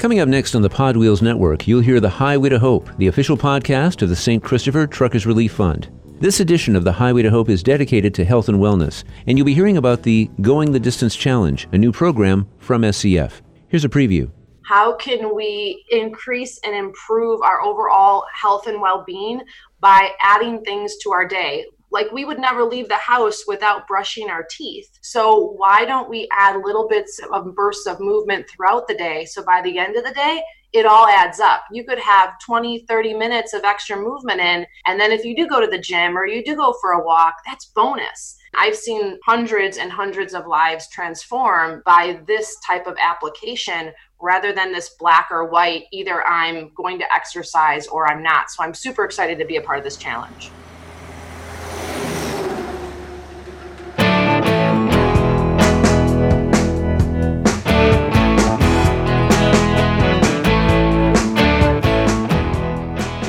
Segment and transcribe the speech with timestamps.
[0.00, 3.36] Coming up next on the PodWheels Network, you'll hear the Highway to Hope, the official
[3.36, 4.42] podcast of the St.
[4.42, 5.90] Christopher Truckers Relief Fund.
[6.20, 9.44] This edition of the Highway to Hope is dedicated to health and wellness, and you'll
[9.44, 13.42] be hearing about the Going the Distance Challenge, a new program from SCF.
[13.68, 14.30] Here's a preview.
[14.64, 19.42] How can we increase and improve our overall health and well being
[19.80, 21.66] by adding things to our day?
[21.90, 24.98] Like we would never leave the house without brushing our teeth.
[25.02, 29.24] So why don't we add little bits of bursts of movement throughout the day?
[29.24, 31.64] So by the end of the day, it all adds up.
[31.72, 34.64] You could have 20, 30 minutes of extra movement in.
[34.86, 37.04] And then if you do go to the gym or you do go for a
[37.04, 38.36] walk, that's bonus.
[38.56, 44.72] I've seen hundreds and hundreds of lives transform by this type of application rather than
[44.72, 48.50] this black or white, either I'm going to exercise or I'm not.
[48.50, 50.50] So I'm super excited to be a part of this challenge.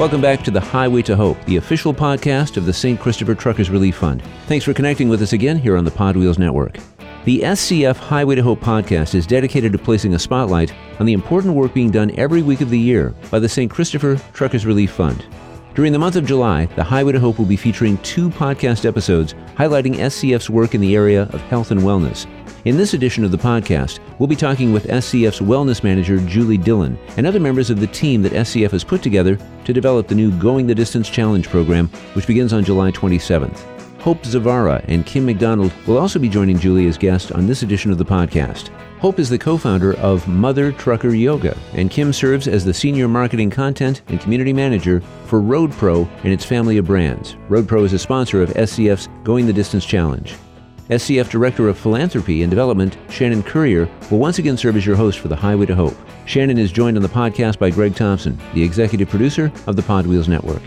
[0.02, 3.00] Welcome back to the Highway to Hope, the official podcast of the St.
[3.00, 4.24] Christopher Truckers Relief Fund.
[4.48, 6.80] Thanks for connecting with us again here on the PodWheels Network.
[7.26, 11.54] The SCF Highway to Hope podcast is dedicated to placing a spotlight on the important
[11.54, 13.70] work being done every week of the year by the St.
[13.70, 15.24] Christopher Truckers Relief Fund.
[15.76, 19.36] During the month of July, the Highway to Hope will be featuring two podcast episodes
[19.56, 22.26] highlighting SCF's work in the area of health and wellness,
[22.66, 26.98] in this edition of the podcast, we'll be talking with SCF's wellness manager, Julie Dillon,
[27.18, 30.32] and other members of the team that SCF has put together to develop the new
[30.40, 33.60] Going the Distance Challenge program, which begins on July 27th.
[34.00, 37.92] Hope Zvara and Kim McDonnell will also be joining Julie as guests on this edition
[37.92, 38.70] of the podcast.
[39.00, 43.08] Hope is the co founder of Mother Trucker Yoga, and Kim serves as the senior
[43.08, 47.36] marketing content and community manager for Road Pro and its family of brands.
[47.50, 50.36] Road Pro is a sponsor of SCF's Going the Distance Challenge.
[50.92, 55.20] SCF Director of Philanthropy and Development, Shannon Currier, will once again serve as your host
[55.20, 55.96] for the Highway to Hope.
[56.26, 60.28] Shannon is joined on the podcast by Greg Thompson, the executive producer of the PodWheels
[60.28, 60.62] Network.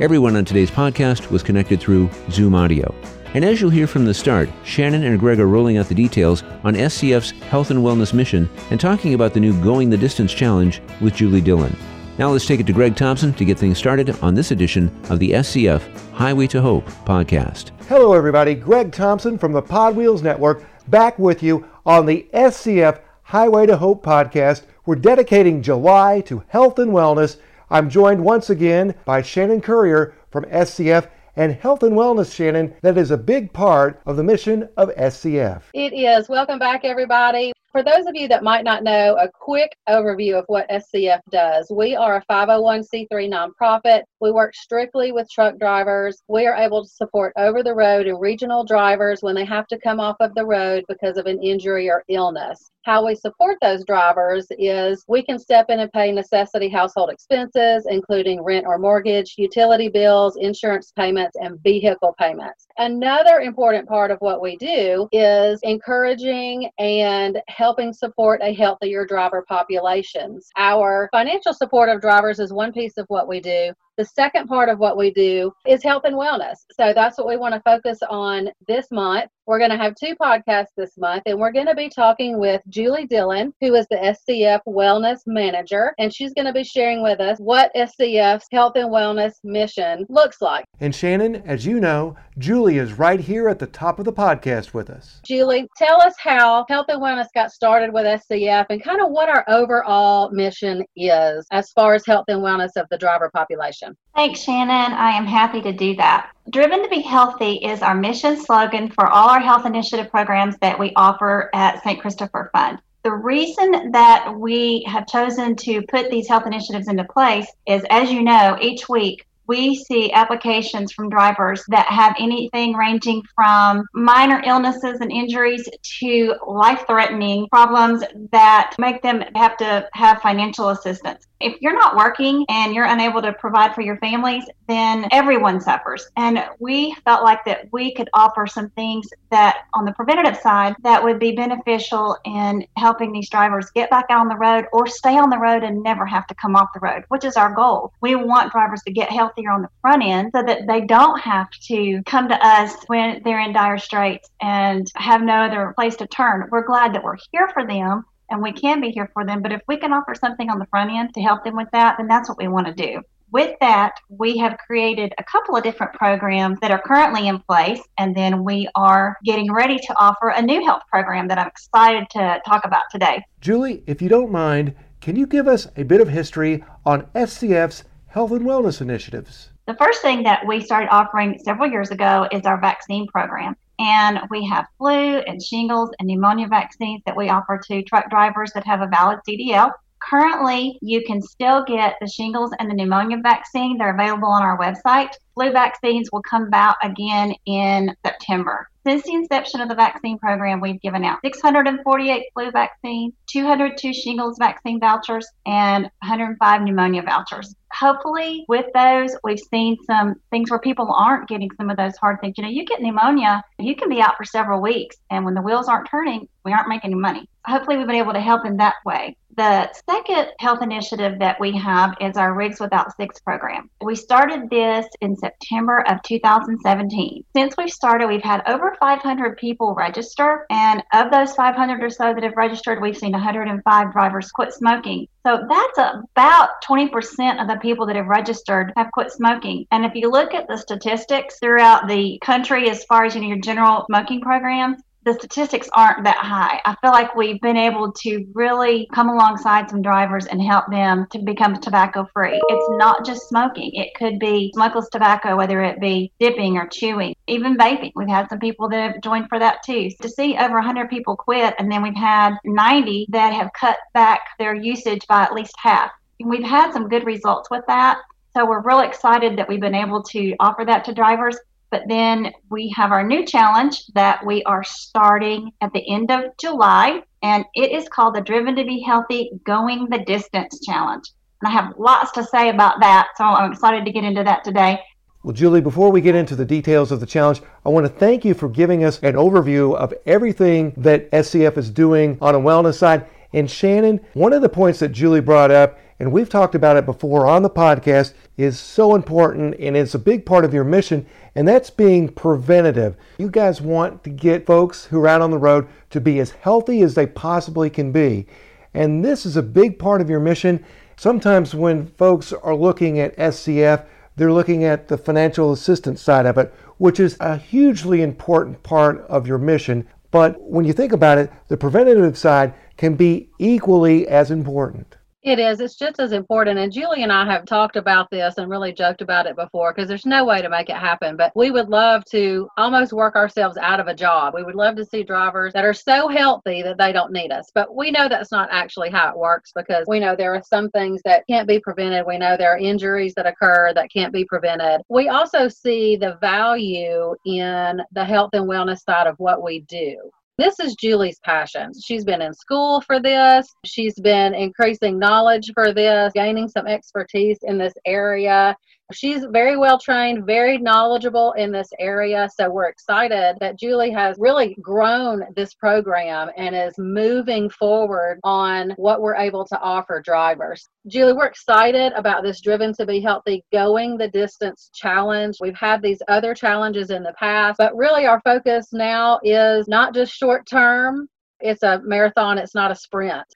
[0.00, 2.92] Everyone on today's podcast was connected through Zoom audio.
[3.34, 6.42] And as you'll hear from the start, Shannon and Greg are rolling out the details
[6.64, 10.82] on SCF's health and wellness mission and talking about the new Going the Distance Challenge
[11.00, 11.76] with Julie Dillon.
[12.18, 15.20] Now let's take it to Greg Thompson to get things started on this edition of
[15.20, 15.80] the SCF
[16.10, 17.70] Highway to Hope podcast.
[17.86, 18.56] Hello, everybody.
[18.56, 24.04] Greg Thompson from the PodWheels Network back with you on the SCF Highway to Hope
[24.04, 24.62] podcast.
[24.84, 27.36] We're dedicating July to health and wellness.
[27.70, 32.98] I'm joined once again by Shannon Currier from SCF and health and wellness, Shannon, that
[32.98, 35.62] is a big part of the mission of SCF.
[35.72, 36.28] It is.
[36.28, 37.52] Welcome back, everybody.
[37.70, 41.70] For those of you that might not know, a quick overview of what SCF does.
[41.70, 44.04] We are a 501c3 nonprofit.
[44.20, 46.22] We work strictly with truck drivers.
[46.28, 49.78] We are able to support over the road and regional drivers when they have to
[49.78, 52.70] come off of the road because of an injury or illness.
[52.84, 57.86] How we support those drivers is we can step in and pay necessity household expenses,
[57.90, 62.66] including rent or mortgage, utility bills, insurance payments, and vehicle payments.
[62.78, 69.44] Another important part of what we do is encouraging and helping support a healthier driver
[69.46, 70.48] populations.
[70.56, 73.72] Our financial support of drivers is one piece of what we do.
[73.98, 76.58] The second part of what we do is health and wellness.
[76.72, 79.28] So that's what we want to focus on this month.
[79.48, 82.60] We're going to have two podcasts this month, and we're going to be talking with
[82.68, 87.18] Julie Dillon, who is the SCF Wellness Manager, and she's going to be sharing with
[87.18, 90.66] us what SCF's health and wellness mission looks like.
[90.80, 94.74] And Shannon, as you know, Julie is right here at the top of the podcast
[94.74, 95.22] with us.
[95.24, 99.30] Julie, tell us how health and wellness got started with SCF and kind of what
[99.30, 103.87] our overall mission is as far as health and wellness of the driver population.
[104.14, 104.92] Thanks, Shannon.
[104.92, 106.30] I am happy to do that.
[106.50, 110.78] Driven to be Healthy is our mission slogan for all our health initiative programs that
[110.78, 112.00] we offer at St.
[112.00, 112.80] Christopher Fund.
[113.04, 118.10] The reason that we have chosen to put these health initiatives into place is, as
[118.10, 124.42] you know, each week we see applications from drivers that have anything ranging from minor
[124.44, 131.26] illnesses and injuries to life threatening problems that make them have to have financial assistance.
[131.40, 136.08] If you're not working and you're unable to provide for your families, then everyone suffers.
[136.16, 140.74] And we felt like that we could offer some things that on the preventative side
[140.82, 144.88] that would be beneficial in helping these drivers get back out on the road or
[144.88, 147.54] stay on the road and never have to come off the road, which is our
[147.54, 147.92] goal.
[148.00, 151.50] We want drivers to get healthier on the front end so that they don't have
[151.50, 156.06] to come to us when they're in dire straits and have no other place to
[156.06, 156.48] turn.
[156.50, 159.42] We're glad that we're here for them and we can be here for them.
[159.42, 161.96] But if we can offer something on the front end to help them with that,
[161.98, 163.00] then that's what we want to do.
[163.30, 167.80] With that, we have created a couple of different programs that are currently in place,
[167.98, 172.06] and then we are getting ready to offer a new health program that I'm excited
[172.12, 173.22] to talk about today.
[173.42, 177.84] Julie, if you don't mind, can you give us a bit of history on SCF's
[178.18, 179.50] health and wellness initiatives?
[179.68, 183.54] The first thing that we started offering several years ago is our vaccine program.
[183.78, 188.50] And we have flu and shingles and pneumonia vaccines that we offer to truck drivers
[188.54, 189.70] that have a valid CDL.
[190.00, 193.78] Currently, you can still get the shingles and the pneumonia vaccine.
[193.78, 195.12] They're available on our website.
[195.34, 198.68] Flu vaccines will come out again in September.
[198.88, 204.38] Since the inception of the vaccine program, we've given out 648 flu vaccines, 202 shingles
[204.38, 207.54] vaccine vouchers, and 105 pneumonia vouchers.
[207.72, 212.18] Hopefully, with those, we've seen some things where people aren't getting some of those hard
[212.20, 212.34] things.
[212.38, 215.42] You know, you get pneumonia, you can be out for several weeks, and when the
[215.42, 217.28] wheels aren't turning, we aren't making any money.
[217.44, 219.16] Hopefully, we've been able to help in that way.
[219.38, 223.70] The second health initiative that we have is our Rigs Without Cigs program.
[223.80, 227.24] We started this in September of 2017.
[227.36, 232.14] Since we started, we've had over 500 people register, and of those 500 or so
[232.14, 235.06] that have registered, we've seen 105 drivers quit smoking.
[235.24, 239.66] So that's about 20% of the people that have registered have quit smoking.
[239.70, 243.28] And if you look at the statistics throughout the country as far as you know
[243.28, 246.60] your general smoking programs, the statistics aren't that high.
[246.66, 251.06] I feel like we've been able to really come alongside some drivers and help them
[251.12, 252.38] to become tobacco free.
[252.48, 257.14] It's not just smoking, it could be smokeless tobacco, whether it be dipping or chewing,
[257.26, 257.92] even vaping.
[257.94, 259.88] We've had some people that have joined for that too.
[260.02, 264.20] To see over 100 people quit, and then we've had 90 that have cut back
[264.38, 265.90] their usage by at least half.
[266.20, 267.98] And we've had some good results with that.
[268.36, 271.38] So we're really excited that we've been able to offer that to drivers.
[271.70, 276.24] But then we have our new challenge that we are starting at the end of
[276.40, 281.04] July, and it is called the Driven to Be Healthy Going the Distance Challenge.
[281.42, 284.44] And I have lots to say about that, so I'm excited to get into that
[284.44, 284.80] today.
[285.22, 288.24] Well, Julie, before we get into the details of the challenge, I want to thank
[288.24, 292.74] you for giving us an overview of everything that SCF is doing on a wellness
[292.74, 293.06] side.
[293.34, 296.86] And Shannon, one of the points that Julie brought up, and we've talked about it
[296.86, 301.06] before on the podcast, is so important and it's a big part of your mission,
[301.34, 302.96] and that's being preventative.
[303.18, 306.30] You guys want to get folks who are out on the road to be as
[306.30, 308.26] healthy as they possibly can be.
[308.74, 310.64] And this is a big part of your mission.
[310.96, 313.86] Sometimes when folks are looking at SCF,
[314.16, 319.00] they're looking at the financial assistance side of it, which is a hugely important part
[319.02, 319.86] of your mission.
[320.10, 324.97] But when you think about it, the preventative side can be equally as important.
[325.28, 325.60] It is.
[325.60, 326.58] It's just as important.
[326.58, 329.86] And Julie and I have talked about this and really joked about it before because
[329.86, 331.18] there's no way to make it happen.
[331.18, 334.32] But we would love to almost work ourselves out of a job.
[334.32, 337.50] We would love to see drivers that are so healthy that they don't need us.
[337.54, 340.70] But we know that's not actually how it works because we know there are some
[340.70, 342.06] things that can't be prevented.
[342.06, 344.80] We know there are injuries that occur that can't be prevented.
[344.88, 350.10] We also see the value in the health and wellness side of what we do.
[350.38, 351.72] This is Julie's passion.
[351.84, 353.52] She's been in school for this.
[353.64, 358.56] She's been increasing knowledge for this, gaining some expertise in this area.
[358.94, 362.26] She's very well trained, very knowledgeable in this area.
[362.34, 368.72] So we're excited that Julie has really grown this program and is moving forward on
[368.76, 370.66] what we're able to offer drivers.
[370.86, 375.36] Julie, we're excited about this Driven to Be Healthy Going the Distance challenge.
[375.38, 379.92] We've had these other challenges in the past, but really our focus now is not
[379.92, 381.08] just short term.
[381.40, 383.26] It's a marathon, it's not a sprint.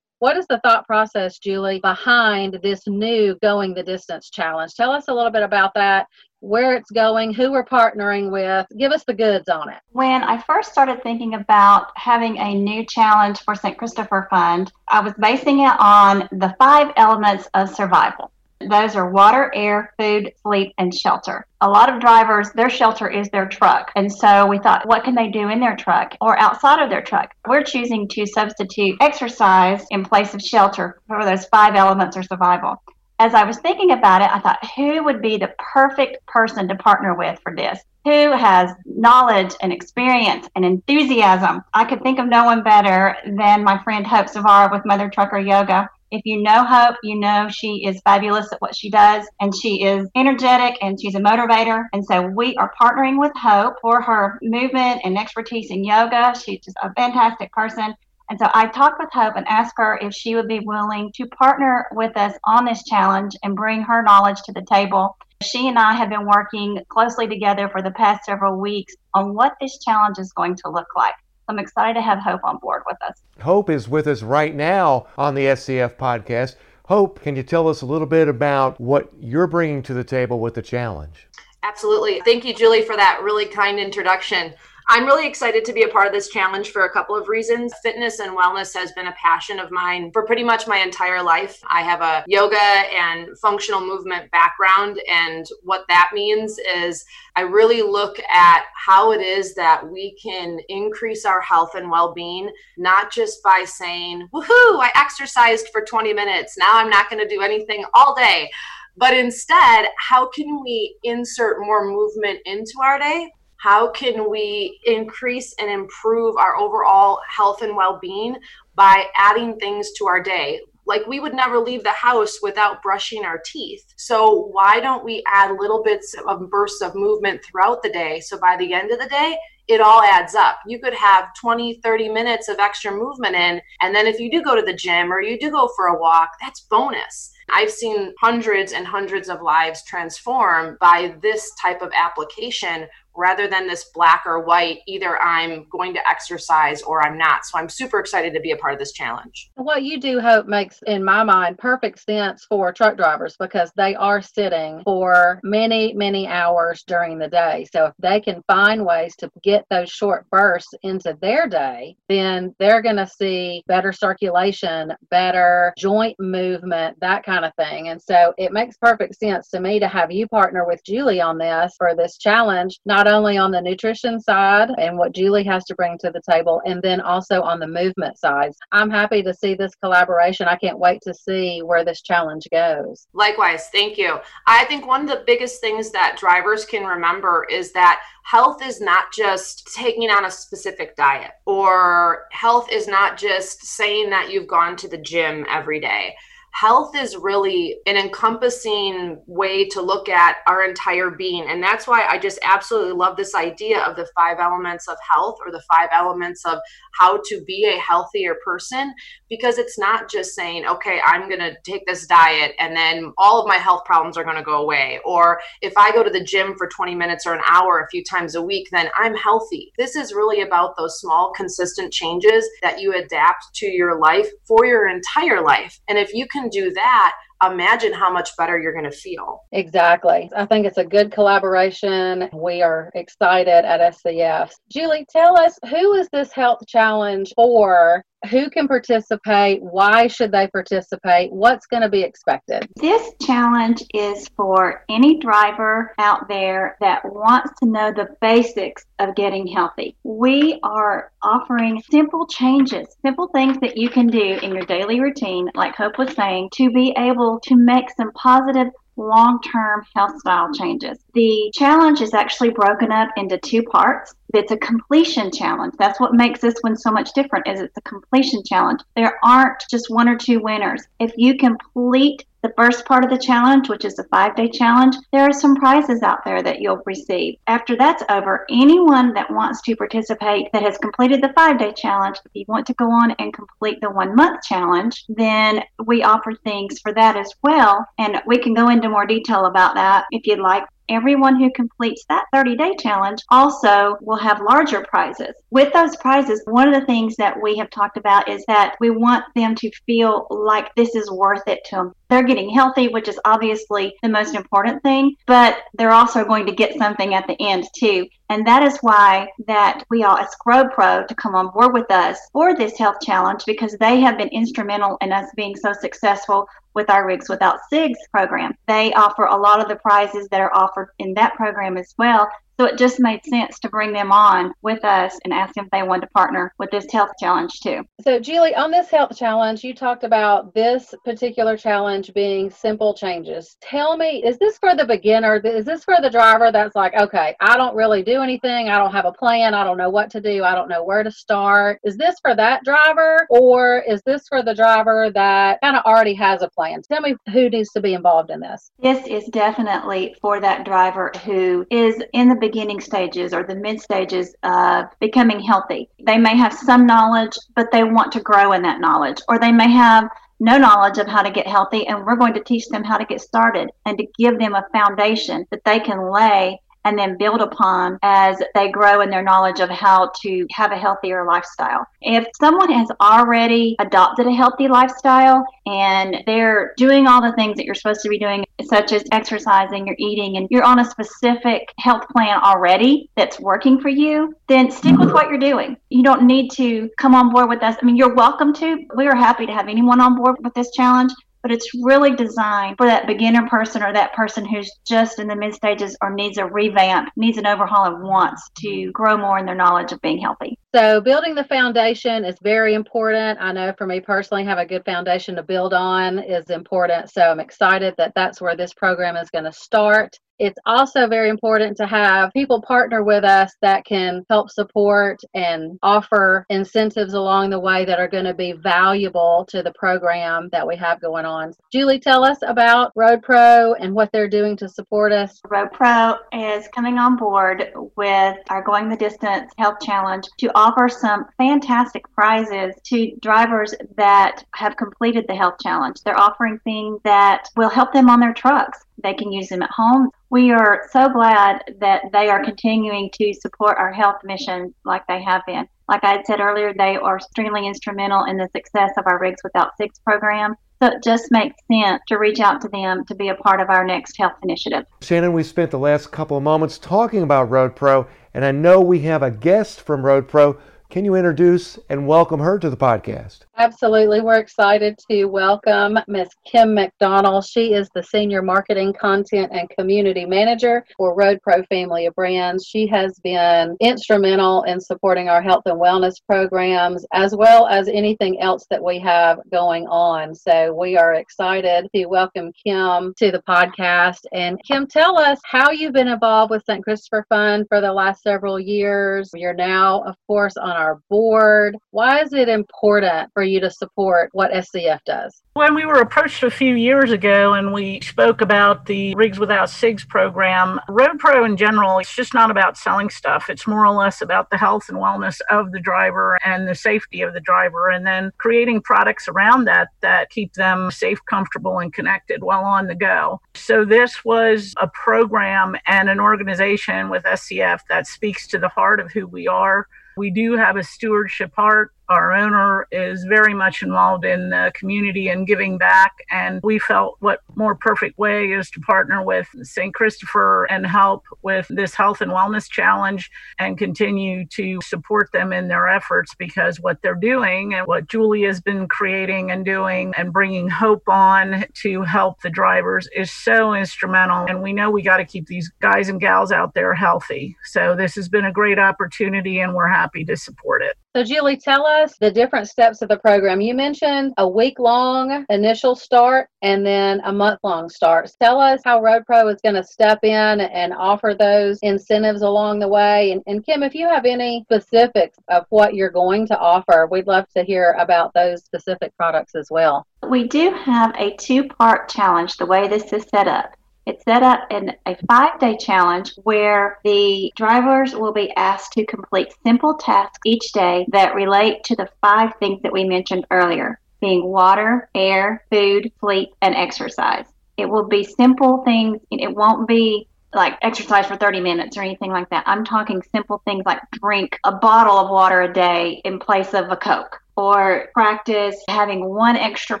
[0.22, 4.72] What is the thought process, Julie, behind this new Going the Distance challenge?
[4.74, 6.06] Tell us a little bit about that,
[6.38, 8.64] where it's going, who we're partnering with.
[8.78, 9.80] Give us the goods on it.
[9.90, 13.76] When I first started thinking about having a new challenge for St.
[13.76, 18.30] Christopher Fund, I was basing it on the five elements of survival.
[18.68, 21.46] Those are water, air, food, sleep, and shelter.
[21.60, 23.92] A lot of drivers, their shelter is their truck.
[23.94, 27.02] And so we thought, what can they do in their truck or outside of their
[27.02, 27.34] truck?
[27.46, 32.82] We're choosing to substitute exercise in place of shelter for those five elements of survival.
[33.18, 36.74] As I was thinking about it, I thought, who would be the perfect person to
[36.74, 37.78] partner with for this?
[38.04, 41.62] Who has knowledge and experience and enthusiasm?
[41.72, 45.38] I could think of no one better than my friend Hope Zvara with Mother Trucker
[45.38, 45.88] Yoga.
[46.12, 49.82] If you know Hope, you know she is fabulous at what she does and she
[49.82, 51.86] is energetic and she's a motivator.
[51.94, 56.34] And so we are partnering with Hope for her movement and expertise in yoga.
[56.38, 57.94] She's just a fantastic person.
[58.28, 61.26] And so I talked with Hope and asked her if she would be willing to
[61.28, 65.16] partner with us on this challenge and bring her knowledge to the table.
[65.42, 69.54] She and I have been working closely together for the past several weeks on what
[69.62, 71.14] this challenge is going to look like.
[71.52, 73.20] I'm excited to have Hope on board with us.
[73.42, 76.56] Hope is with us right now on the SCF podcast.
[76.86, 80.40] Hope, can you tell us a little bit about what you're bringing to the table
[80.40, 81.28] with the challenge?
[81.62, 82.22] Absolutely.
[82.24, 84.54] Thank you, Julie, for that really kind introduction.
[84.94, 87.72] I'm really excited to be a part of this challenge for a couple of reasons.
[87.82, 91.58] Fitness and wellness has been a passion of mine for pretty much my entire life.
[91.66, 97.06] I have a yoga and functional movement background, and what that means is
[97.36, 102.12] I really look at how it is that we can increase our health and well
[102.12, 106.58] being, not just by saying, woohoo, I exercised for 20 minutes.
[106.58, 108.50] Now I'm not going to do anything all day.
[108.98, 113.30] But instead, how can we insert more movement into our day
[113.62, 118.36] how can we increase and improve our overall health and well-being
[118.74, 123.24] by adding things to our day like we would never leave the house without brushing
[123.24, 127.90] our teeth so why don't we add little bits of bursts of movement throughout the
[127.90, 129.36] day so by the end of the day
[129.68, 130.58] it all adds up.
[130.66, 133.60] You could have 20, 30 minutes of extra movement in.
[133.80, 135.98] And then if you do go to the gym or you do go for a
[135.98, 137.32] walk, that's bonus.
[137.50, 143.66] I've seen hundreds and hundreds of lives transform by this type of application rather than
[143.66, 147.44] this black or white either i'm going to exercise or i'm not.
[147.44, 149.50] So i'm super excited to be a part of this challenge.
[149.54, 153.94] What you do hope makes in my mind perfect sense for truck drivers because they
[153.94, 157.66] are sitting for many many hours during the day.
[157.72, 162.54] So if they can find ways to get those short bursts into their day then
[162.58, 167.88] they're going to see better circulation better joint movement that kind of thing.
[167.88, 171.38] And so it makes perfect sense to me to have you partner with julie on
[171.38, 175.64] this for this challenge not not only on the nutrition side and what Julie has
[175.64, 178.52] to bring to the table, and then also on the movement side.
[178.70, 180.46] I'm happy to see this collaboration.
[180.46, 183.08] I can't wait to see where this challenge goes.
[183.12, 184.18] Likewise, thank you.
[184.46, 188.80] I think one of the biggest things that drivers can remember is that health is
[188.80, 194.46] not just taking on a specific diet, or health is not just saying that you've
[194.46, 196.14] gone to the gym every day
[196.52, 201.48] health is really an encompassing way to look at our entire being.
[201.48, 205.38] And that's why I just absolutely love this idea of the five elements of health
[205.44, 206.58] or the five elements of
[206.98, 208.92] how to be a healthier person,
[209.30, 213.40] because it's not just saying, okay, I'm going to take this diet and then all
[213.40, 215.00] of my health problems are going to go away.
[215.06, 218.04] Or if I go to the gym for 20 minutes or an hour a few
[218.04, 219.72] times a week, then I'm healthy.
[219.78, 224.66] This is really about those small, consistent changes that you adapt to your life for
[224.66, 225.80] your entire life.
[225.88, 229.40] And if you can can do that, imagine how much better you're going to feel.
[229.52, 230.30] Exactly.
[230.36, 232.28] I think it's a good collaboration.
[232.32, 234.50] We are excited at SCF.
[234.70, 239.62] Julie, tell us who is this health challenge for who can participate?
[239.62, 241.32] Why should they participate?
[241.32, 242.68] What's going to be expected?
[242.76, 249.14] This challenge is for any driver out there that wants to know the basics of
[249.14, 249.96] getting healthy.
[250.04, 255.48] We are offering simple changes, simple things that you can do in your daily routine,
[255.54, 260.52] like Hope was saying, to be able to make some positive long term health style
[260.52, 260.98] changes.
[261.14, 264.14] The challenge is actually broken up into two parts.
[264.34, 265.74] It's a completion challenge.
[265.78, 268.80] That's what makes this one so much different is it's a completion challenge.
[268.96, 270.82] There aren't just one or two winners.
[270.98, 274.96] If you complete the first part of the challenge, which is a five day challenge,
[275.12, 277.36] there are some prizes out there that you'll receive.
[277.46, 282.18] After that's over, anyone that wants to participate that has completed the five day challenge,
[282.24, 286.32] if you want to go on and complete the one month challenge, then we offer
[286.44, 287.86] things for that as well.
[287.98, 292.04] And we can go into more detail about that if you'd like everyone who completes
[292.08, 295.34] that 30 day challenge also will have larger prizes.
[295.50, 298.90] With those prizes, one of the things that we have talked about is that we
[298.90, 301.94] want them to feel like this is worth it to them.
[302.08, 306.52] They're getting healthy, which is obviously the most important thing, but they're also going to
[306.52, 308.06] get something at the end too.
[308.28, 311.90] And that is why that we all asked Road Pro to come on board with
[311.90, 316.46] us for this health challenge because they have been instrumental in us being so successful
[316.74, 318.54] with our Rigs Without Cigs program.
[318.66, 322.28] They offer a lot of the prizes that are offered in that program as well.
[322.62, 325.70] So it just made sense to bring them on with us and ask them if
[325.72, 327.82] they wanted to partner with this health challenge too.
[328.04, 333.56] So, Julie, on this health challenge, you talked about this particular challenge being simple changes.
[333.60, 335.40] Tell me, is this for the beginner?
[335.44, 338.68] Is this for the driver that's like, okay, I don't really do anything.
[338.68, 339.54] I don't have a plan.
[339.54, 340.44] I don't know what to do.
[340.44, 341.80] I don't know where to start.
[341.82, 346.14] Is this for that driver or is this for the driver that kind of already
[346.14, 346.80] has a plan?
[346.82, 348.70] Tell me who needs to be involved in this.
[348.80, 353.80] This is definitely for that driver who is in the beginning stages or the mid
[353.80, 355.88] stages of becoming healthy.
[356.04, 359.52] They may have some knowledge, but they want to grow in that knowledge, or they
[359.52, 360.08] may have
[360.40, 363.04] no knowledge of how to get healthy, and we're going to teach them how to
[363.04, 367.40] get started and to give them a foundation that they can lay and then build
[367.40, 371.86] upon as they grow in their knowledge of how to have a healthier lifestyle.
[372.00, 377.64] If someone has already adopted a healthy lifestyle and they're doing all the things that
[377.64, 381.72] you're supposed to be doing, such as exercising, you're eating, and you're on a specific
[381.78, 385.76] health plan already that's working for you, then stick with what you're doing.
[385.90, 387.76] You don't need to come on board with us.
[387.80, 388.84] I mean, you're welcome to.
[388.96, 391.12] We are happy to have anyone on board with this challenge
[391.42, 395.36] but it's really designed for that beginner person or that person who's just in the
[395.36, 398.90] mid stages or needs a revamp, needs an overhaul, and wants to mm-hmm.
[398.90, 400.58] grow more in their knowledge of being healthy.
[400.74, 403.38] So, building the foundation is very important.
[403.40, 407.10] I know for me personally, have a good foundation to build on is important.
[407.10, 410.18] So, I'm excited that that's where this program is going to start.
[410.42, 415.78] It's also very important to have people partner with us that can help support and
[415.84, 420.66] offer incentives along the way that are going to be valuable to the program that
[420.66, 421.54] we have going on.
[421.72, 425.40] Julie, tell us about Road Pro and what they're doing to support us.
[425.48, 430.88] Road Pro is coming on board with our Going the Distance Health Challenge to offer
[430.88, 436.02] some fantastic prizes to drivers that have completed the health challenge.
[436.04, 438.80] They're offering things that will help them on their trucks.
[439.02, 440.10] They can use them at home.
[440.30, 445.22] We are so glad that they are continuing to support our health mission like they
[445.22, 445.66] have been.
[445.88, 449.42] Like I had said earlier, they are extremely instrumental in the success of our Rigs
[449.42, 450.54] Without Cigs program.
[450.82, 453.70] So it just makes sense to reach out to them to be a part of
[453.70, 454.84] our next health initiative.
[455.00, 458.80] Shannon, we spent the last couple of moments talking about Road Pro, and I know
[458.80, 460.58] we have a guest from Road Pro
[460.92, 463.46] can you introduce and welcome her to the podcast?
[463.58, 464.22] Absolutely.
[464.22, 467.46] We're excited to welcome Miss Kim McDonnell.
[467.46, 472.64] She is the Senior Marketing, Content, and Community Manager for Road Pro Family of Brands.
[472.66, 478.40] She has been instrumental in supporting our health and wellness programs as well as anything
[478.40, 480.34] else that we have going on.
[480.34, 484.20] So we are excited to welcome Kim to the podcast.
[484.32, 486.82] And Kim, tell us how you've been involved with St.
[486.82, 489.30] Christopher Fund for the last several years.
[489.34, 491.76] You're now, of course, on our board.
[491.90, 495.42] Why is it important for you to support what SCF does?
[495.54, 499.68] When we were approached a few years ago and we spoke about the Rigs Without
[499.68, 503.50] Cigs program, Road Pro in general, it's just not about selling stuff.
[503.50, 507.22] It's more or less about the health and wellness of the driver and the safety
[507.22, 511.92] of the driver, and then creating products around that that keep them safe, comfortable, and
[511.92, 513.40] connected while on the go.
[513.54, 519.00] So, this was a program and an organization with SCF that speaks to the heart
[519.00, 519.86] of who we are.
[520.16, 525.28] We do have a stewardship heart our owner is very much involved in the community
[525.28, 526.12] and giving back.
[526.30, 529.94] And we felt what more perfect way is to partner with St.
[529.94, 535.68] Christopher and help with this health and wellness challenge and continue to support them in
[535.68, 540.32] their efforts because what they're doing and what Julie has been creating and doing and
[540.32, 544.46] bringing hope on to help the drivers is so instrumental.
[544.46, 547.56] And we know we got to keep these guys and gals out there healthy.
[547.64, 550.96] So this has been a great opportunity and we're happy to support it.
[551.14, 553.60] So, Julie, tell us the different steps of the program.
[553.60, 558.30] You mentioned a week long initial start and then a month long start.
[558.40, 562.78] Tell us how Road Pro is going to step in and offer those incentives along
[562.78, 563.32] the way.
[563.32, 567.26] And, and, Kim, if you have any specifics of what you're going to offer, we'd
[567.26, 570.06] love to hear about those specific products as well.
[570.26, 573.76] We do have a two part challenge the way this is set up.
[574.04, 579.06] It's set up in a five day challenge where the drivers will be asked to
[579.06, 584.00] complete simple tasks each day that relate to the five things that we mentioned earlier
[584.20, 587.46] being water, air, food, sleep, and exercise.
[587.76, 589.20] It will be simple things.
[589.30, 592.62] It won't be like exercise for 30 minutes or anything like that.
[592.66, 596.90] I'm talking simple things like drink a bottle of water a day in place of
[596.90, 600.00] a Coke or practice having one extra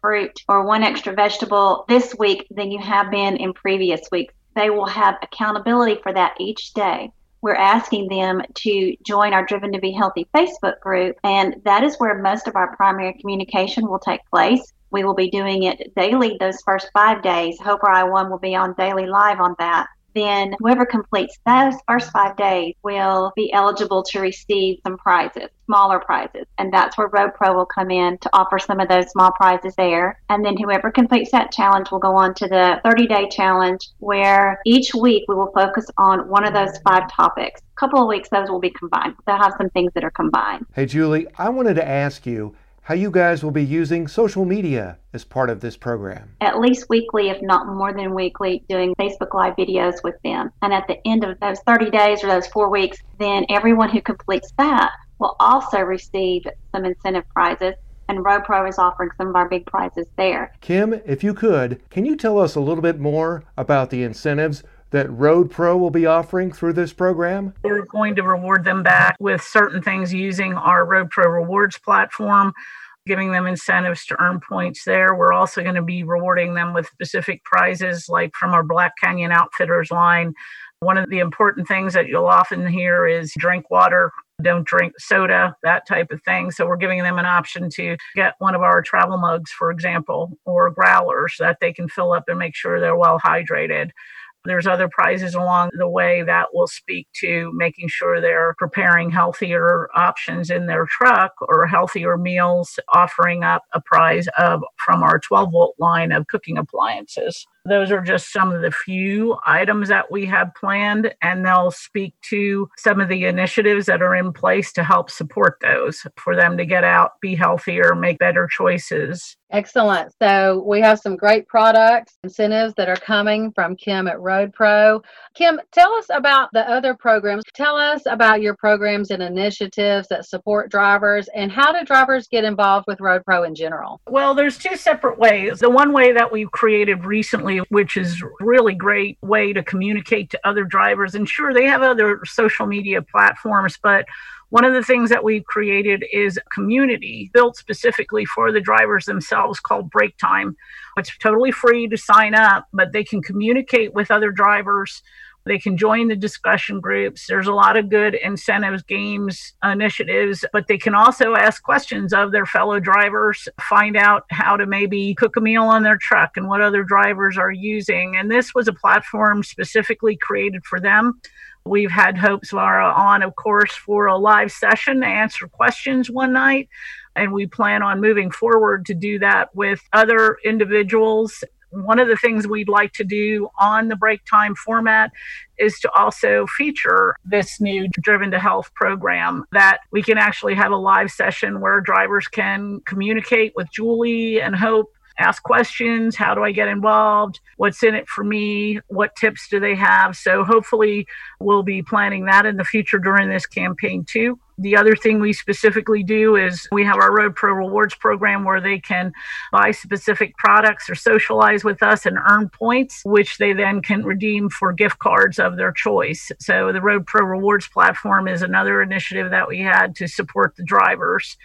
[0.00, 4.34] fruit or one extra vegetable this week than you have been in previous weeks.
[4.56, 7.10] They will have accountability for that each day.
[7.42, 11.96] We're asking them to join our Driven to Be Healthy Facebook group, and that is
[11.96, 14.72] where most of our primary communication will take place.
[14.90, 17.58] We will be doing it daily those first five days.
[17.60, 21.74] Hope or I One will be on daily live on that then whoever completes those
[21.88, 26.46] first five days will be eligible to receive some prizes, smaller prizes.
[26.58, 29.74] And that's where Road Pro will come in to offer some of those small prizes
[29.76, 30.20] there.
[30.28, 34.60] And then whoever completes that challenge will go on to the 30 day challenge where
[34.64, 37.60] each week we will focus on one of those five topics.
[37.60, 39.14] A couple of weeks, those will be combined.
[39.26, 40.66] They'll have some things that are combined.
[40.74, 44.98] Hey, Julie, I wanted to ask you how you guys will be using social media
[45.14, 46.36] as part of this program.
[46.42, 50.50] At least weekly, if not more than weekly, doing Facebook Live videos with them.
[50.60, 54.02] And at the end of those 30 days or those four weeks, then everyone who
[54.02, 57.74] completes that will also receive some incentive prizes
[58.08, 60.52] and Road Pro is offering some of our big prizes there.
[60.60, 64.62] Kim, if you could, can you tell us a little bit more about the incentives
[64.94, 67.52] that Road Pro will be offering through this program?
[67.64, 72.52] We're going to reward them back with certain things using our Road Pro rewards platform
[73.06, 75.14] giving them incentives to earn points there.
[75.14, 79.30] We're also going to be rewarding them with specific prizes, like from our Black Canyon
[79.30, 80.32] Outfitters line.
[80.80, 84.10] One of the important things that you'll often hear is drink water,
[84.42, 86.50] don't drink soda, that type of thing.
[86.50, 90.38] So we're giving them an option to get one of our travel mugs, for example,
[90.44, 93.90] or growlers that they can fill up and make sure they're well hydrated.
[94.46, 99.88] There's other prizes along the way that will speak to making sure they're preparing healthier
[99.94, 105.50] options in their truck or healthier meals, offering up a prize of from our 12
[105.50, 107.46] volt line of cooking appliances.
[107.66, 112.14] Those are just some of the few items that we have planned, and they'll speak
[112.30, 116.56] to some of the initiatives that are in place to help support those for them
[116.58, 119.36] to get out, be healthier, make better choices.
[119.54, 120.12] Excellent.
[120.20, 125.00] So we have some great products, incentives that are coming from Kim at Road Pro.
[125.34, 127.44] Kim, tell us about the other programs.
[127.54, 132.42] Tell us about your programs and initiatives that support drivers and how do drivers get
[132.42, 134.00] involved with Road Pro in general?
[134.08, 135.60] Well, there's two separate ways.
[135.60, 140.40] The one way that we've created recently, which is really great way to communicate to
[140.44, 144.04] other drivers, and sure, they have other social media platforms, but
[144.50, 149.04] one of the things that we've created is a community built specifically for the drivers
[149.04, 150.56] themselves called Break Time.
[150.96, 155.02] It's totally free to sign up, but they can communicate with other drivers.
[155.46, 157.26] They can join the discussion groups.
[157.26, 162.32] There's a lot of good incentives, games, initiatives, but they can also ask questions of
[162.32, 166.48] their fellow drivers, find out how to maybe cook a meal on their truck and
[166.48, 168.16] what other drivers are using.
[168.16, 171.20] And this was a platform specifically created for them.
[171.66, 176.32] We've had Hope Zvara on, of course, for a live session to answer questions one
[176.32, 176.68] night.
[177.16, 181.42] And we plan on moving forward to do that with other individuals.
[181.74, 185.10] One of the things we'd like to do on the break time format
[185.58, 190.72] is to also feature this new Driven to Health program that we can actually have
[190.72, 196.42] a live session where drivers can communicate with Julie and Hope ask questions how do
[196.42, 200.16] i get involved what's in it for me what tips do they have.
[200.16, 201.06] So hopefully
[201.38, 205.32] we'll be planning that in the future during this campaign too the other thing we
[205.32, 209.12] specifically do is we have our Road Pro Rewards program where they can
[209.50, 214.48] buy specific products or socialize with us and earn points, which they then can redeem
[214.48, 216.30] for gift cards of their choice.
[216.38, 220.64] So the Road Pro Rewards platform is another initiative that we had to support the
[220.64, 221.36] drivers.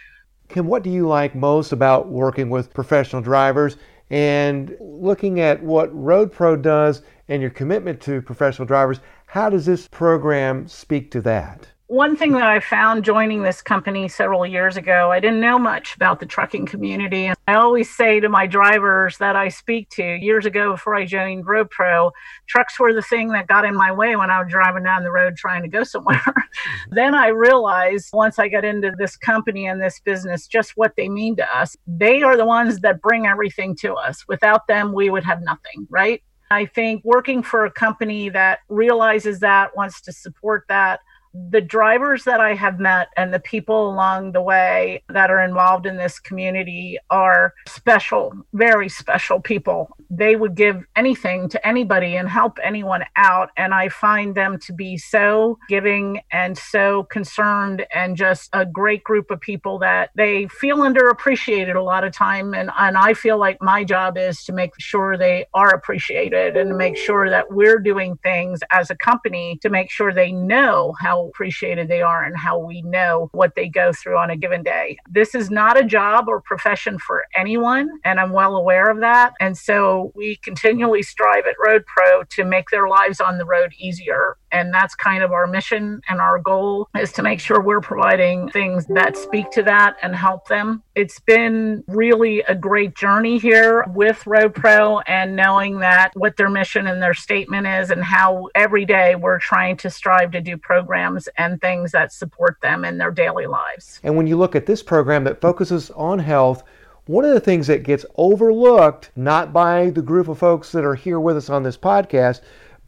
[0.48, 3.76] Kim, what do you like most about working with professional drivers
[4.10, 9.00] and looking at what Road Pro does and your commitment to professional drivers?
[9.26, 11.68] How does this program speak to that?
[11.90, 15.96] One thing that I found joining this company several years ago, I didn't know much
[15.96, 17.26] about the trucking community.
[17.26, 21.04] And I always say to my drivers that I speak to years ago before I
[21.04, 22.12] joined Road Pro,
[22.46, 25.10] trucks were the thing that got in my way when I was driving down the
[25.10, 26.22] road trying to go somewhere.
[26.90, 31.08] then I realized once I got into this company and this business just what they
[31.08, 31.76] mean to us.
[31.88, 34.24] They are the ones that bring everything to us.
[34.28, 36.22] Without them, we would have nothing, right?
[36.52, 41.00] I think working for a company that realizes that, wants to support that,
[41.32, 45.86] the drivers that I have met and the people along the way that are involved
[45.86, 49.96] in this community are special, very special people.
[50.10, 53.50] They would give anything to anybody and help anyone out.
[53.56, 59.04] And I find them to be so giving and so concerned and just a great
[59.04, 62.54] group of people that they feel underappreciated a lot of time.
[62.54, 66.70] And, and I feel like my job is to make sure they are appreciated and
[66.70, 70.94] to make sure that we're doing things as a company to make sure they know
[70.98, 74.62] how appreciated they are and how we know what they go through on a given
[74.62, 74.96] day.
[75.10, 79.34] This is not a job or profession for anyone, and I'm well aware of that.
[79.40, 83.72] And so we continually strive at Road Pro to make their lives on the road
[83.78, 84.36] easier.
[84.52, 88.50] And that's kind of our mission and our goal is to make sure we're providing
[88.50, 90.82] things that speak to that and help them.
[90.94, 96.50] It's been really a great journey here with Road Pro and knowing that what their
[96.50, 100.56] mission and their statement is and how every day we're trying to strive to do
[100.56, 104.00] programs programs and things that support them in their daily lives.
[104.02, 106.62] And when you look at this program that focuses on health,
[107.06, 110.94] one of the things that gets overlooked, not by the group of folks that are
[110.94, 112.40] here with us on this podcast,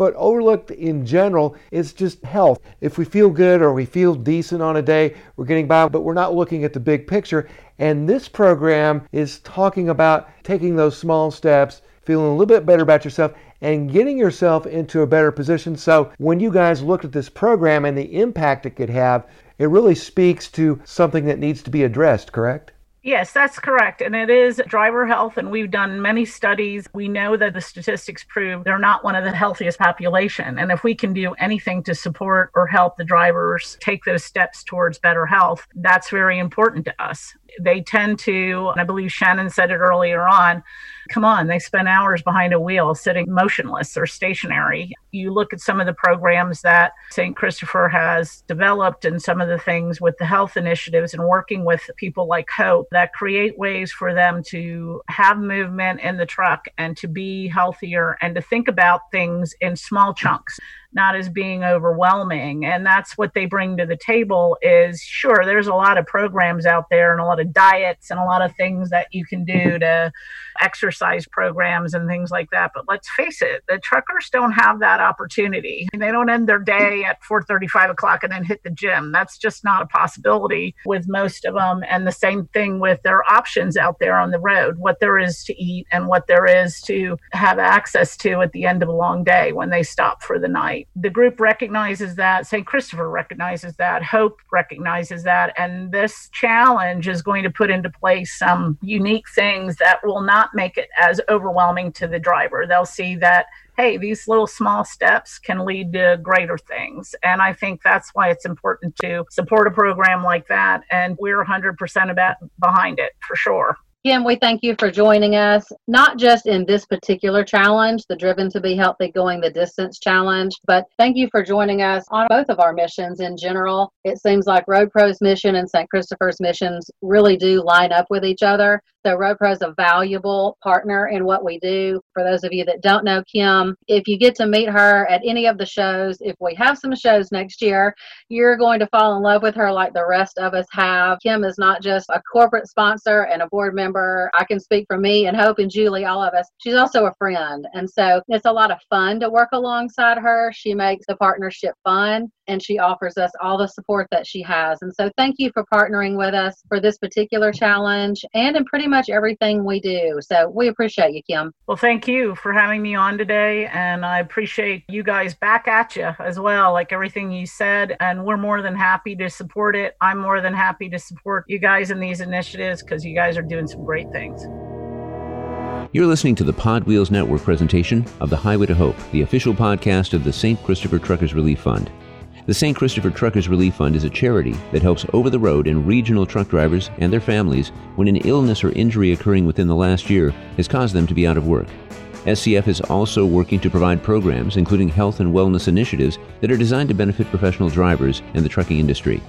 [0.03, 2.59] but overlooked in general is just health.
[2.81, 6.01] If we feel good or we feel decent on a day, we're getting by, but
[6.01, 7.49] we're not looking at the big picture.
[7.79, 12.83] And this program is talking about taking those small steps, feeling a little bit better
[12.83, 15.77] about yourself, and getting yourself into a better position.
[15.77, 19.67] So, when you guys looked at this program and the impact it could have, it
[19.67, 22.72] really speaks to something that needs to be addressed, correct?
[23.05, 24.01] Yes, that's correct.
[24.01, 25.37] And it is driver health.
[25.37, 26.89] And we've done many studies.
[26.95, 30.57] We know that the statistics prove they're not one of the healthiest population.
[30.57, 34.63] And if we can do anything to support or help the drivers take those steps
[34.63, 39.71] towards better health, that's very important to us they tend to, I believe Shannon said
[39.71, 40.63] it earlier on,
[41.13, 44.93] come on, they spend hours behind a wheel sitting motionless or stationary.
[45.11, 47.37] You look at some of the programs that St.
[47.37, 51.91] Christopher has developed and some of the things with the health initiatives and working with
[51.97, 56.97] people like Hope that create ways for them to have movement in the truck and
[56.97, 60.59] to be healthier and to think about things in small chunks
[60.95, 62.65] not as being overwhelming.
[62.65, 66.67] And that's what they bring to the table is sure there's a lot of programs
[66.67, 69.45] out there and a lot of diets and a lot of things that you can
[69.45, 70.13] do to
[70.61, 72.73] exercise programs and things like that.
[72.75, 75.89] But let's face it the truckers don't have that opportunity.
[75.97, 79.13] They don't end their day at 4 35 o'clock and then hit the gym.
[79.13, 81.83] That's just not a possibility with most of them.
[81.89, 85.45] And the same thing with their options out there on the road what there is
[85.45, 88.93] to eat and what there is to have access to at the end of a
[88.93, 92.67] long day when they stop for the night the group recognizes that, St.
[92.67, 98.39] Christopher recognizes that, Hope recognizes that, and this challenge is going to put into place
[98.39, 102.67] some unique things that will not make it as overwhelming to the driver.
[102.67, 107.15] They'll see that hey, these little small steps can lead to greater things.
[107.23, 110.83] And I think that's why it's important to support a program like that.
[110.91, 113.77] And we're 100% about behind it for sure.
[114.05, 118.51] Kim, we thank you for joining us, not just in this particular challenge, the Driven
[118.51, 122.49] to Be Healthy Going the Distance challenge, but thank you for joining us on both
[122.49, 123.93] of our missions in general.
[124.03, 125.89] It seems like Road Pro's mission and St.
[125.89, 128.83] Christopher's missions really do line up with each other.
[129.05, 132.01] So Road Pro is a valuable partner in what we do.
[132.13, 135.23] For those of you that don't know Kim, if you get to meet her at
[135.25, 137.95] any of the shows, if we have some shows next year,
[138.29, 141.19] you're going to fall in love with her like the rest of us have.
[141.21, 144.31] Kim is not just a corporate sponsor and a board member.
[144.35, 146.47] I can speak for me and Hope and Julie, all of us.
[146.59, 147.67] She's also a friend.
[147.73, 150.53] And so it's a lot of fun to work alongside her.
[150.55, 154.79] She makes the partnership fun and she offers us all the support that she has.
[154.83, 158.89] And so thank you for partnering with us for this particular challenge and in pretty
[158.93, 160.21] much everything we do.
[160.23, 161.53] So we appreciate you, Kim.
[161.67, 163.67] Well, thank you for having me on today.
[163.67, 167.97] And I appreciate you guys back at you as well, like everything you said.
[167.99, 169.97] And we're more than happy to support it.
[170.01, 173.43] I'm more than happy to support you guys in these initiatives because you guys are
[173.43, 174.47] doing some great things.
[175.95, 180.15] You're listening to the PodWheels Network presentation of the Highway to Hope, the official podcast
[180.15, 180.63] of the St.
[180.63, 181.91] Christopher Truckers Relief Fund.
[182.45, 182.77] The St.
[182.77, 186.49] Christopher Truckers Relief Fund is a charity that helps over the road and regional truck
[186.49, 190.67] drivers and their families when an illness or injury occurring within the last year has
[190.67, 191.69] caused them to be out of work.
[192.25, 196.89] SCF is also working to provide programs, including health and wellness initiatives, that are designed
[196.89, 199.23] to benefit professional drivers and the trucking industry.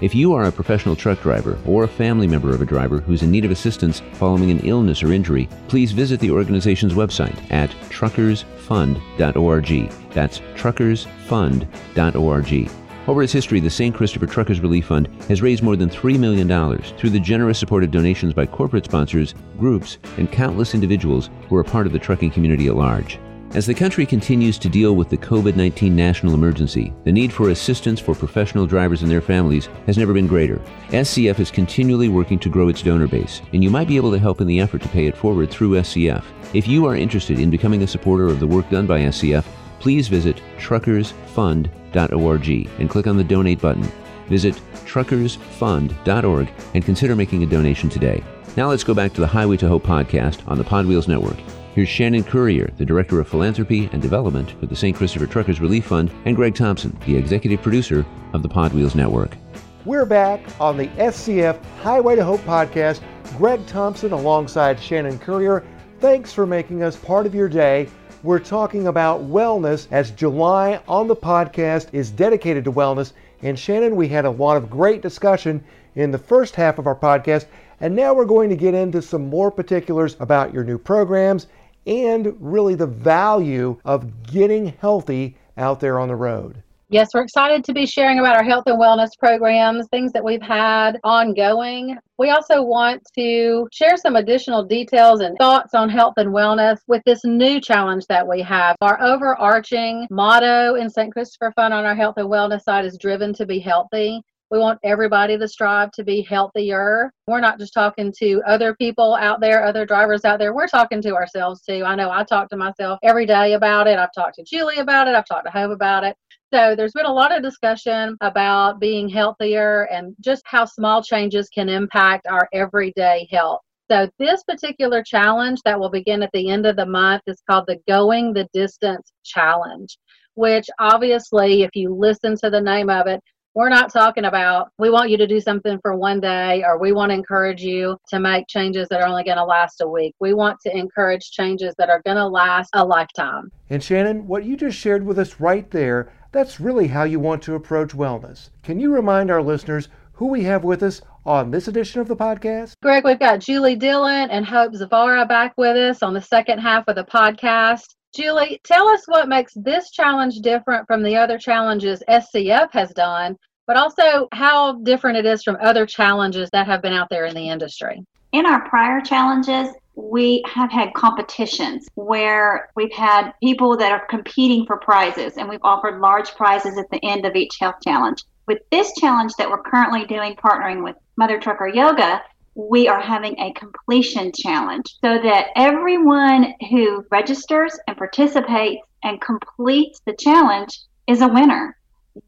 [0.00, 3.22] If you are a professional truck driver or a family member of a driver who's
[3.22, 7.70] in need of assistance following an illness or injury, please visit the organization's website at
[7.90, 9.92] truckersfund.org.
[10.10, 12.70] That's truckersfund.org.
[13.06, 13.94] Over its history, the St.
[13.94, 16.48] Christopher Truckers Relief Fund has raised more than $3 million
[16.96, 21.62] through the generous support of donations by corporate sponsors, groups, and countless individuals who are
[21.62, 23.18] part of the trucking community at large.
[23.54, 27.50] As the country continues to deal with the COVID 19 national emergency, the need for
[27.50, 30.60] assistance for professional drivers and their families has never been greater.
[30.88, 34.18] SCF is continually working to grow its donor base, and you might be able to
[34.18, 36.24] help in the effort to pay it forward through SCF.
[36.52, 39.44] If you are interested in becoming a supporter of the work done by SCF,
[39.78, 43.88] please visit truckersfund.org and click on the donate button.
[44.26, 48.24] Visit truckersfund.org and consider making a donation today.
[48.56, 51.36] Now let's go back to the Highway to Hope podcast on the Podwheels Network.
[51.74, 54.96] Here's Shannon Currier, the Director of Philanthropy and Development for the St.
[54.96, 59.36] Christopher Truckers Relief Fund, and Greg Thompson, the Executive Producer of the Podwheels Network.
[59.84, 63.00] We're back on the SCF Highway to Hope podcast.
[63.36, 65.64] Greg Thompson alongside Shannon Currier.
[65.98, 67.88] Thanks for making us part of your day.
[68.22, 73.14] We're talking about wellness as July on the podcast is dedicated to wellness.
[73.42, 75.60] And Shannon, we had a lot of great discussion
[75.96, 77.46] in the first half of our podcast.
[77.80, 81.48] And now we're going to get into some more particulars about your new programs
[81.86, 86.62] and really the value of getting healthy out there on the road.
[86.90, 90.42] Yes, we're excited to be sharing about our health and wellness programs, things that we've
[90.42, 91.96] had ongoing.
[92.18, 97.02] We also want to share some additional details and thoughts on health and wellness with
[97.04, 98.76] this new challenge that we have.
[98.80, 101.12] Our overarching motto in St.
[101.12, 104.20] Christopher Fund on our health and wellness side is driven to be healthy.
[104.54, 107.10] We want everybody to strive to be healthier.
[107.26, 110.54] We're not just talking to other people out there, other drivers out there.
[110.54, 111.82] We're talking to ourselves too.
[111.84, 113.98] I know I talk to myself every day about it.
[113.98, 115.16] I've talked to Julie about it.
[115.16, 116.14] I've talked to Hope about it.
[116.52, 121.48] So there's been a lot of discussion about being healthier and just how small changes
[121.52, 123.60] can impact our everyday health.
[123.90, 127.64] So this particular challenge that will begin at the end of the month is called
[127.66, 129.98] the Going the Distance Challenge,
[130.34, 133.20] which obviously, if you listen to the name of it,
[133.54, 136.92] we're not talking about we want you to do something for one day or we
[136.92, 140.14] want to encourage you to make changes that are only going to last a week.
[140.20, 143.50] We want to encourage changes that are going to last a lifetime.
[143.70, 147.42] And Shannon, what you just shared with us right there, that's really how you want
[147.44, 148.50] to approach wellness.
[148.62, 152.16] Can you remind our listeners who we have with us on this edition of the
[152.16, 152.74] podcast?
[152.82, 156.88] Greg, we've got Julie Dillon and Hope Zvara back with us on the second half
[156.88, 157.94] of the podcast.
[158.14, 163.36] Julie, tell us what makes this challenge different from the other challenges SCF has done,
[163.66, 167.34] but also how different it is from other challenges that have been out there in
[167.34, 168.04] the industry.
[168.32, 174.64] In our prior challenges, we have had competitions where we've had people that are competing
[174.66, 178.22] for prizes and we've offered large prizes at the end of each health challenge.
[178.46, 182.22] With this challenge that we're currently doing, partnering with Mother Trucker Yoga,
[182.54, 190.00] we are having a completion challenge so that everyone who registers and participates and completes
[190.06, 191.76] the challenge is a winner.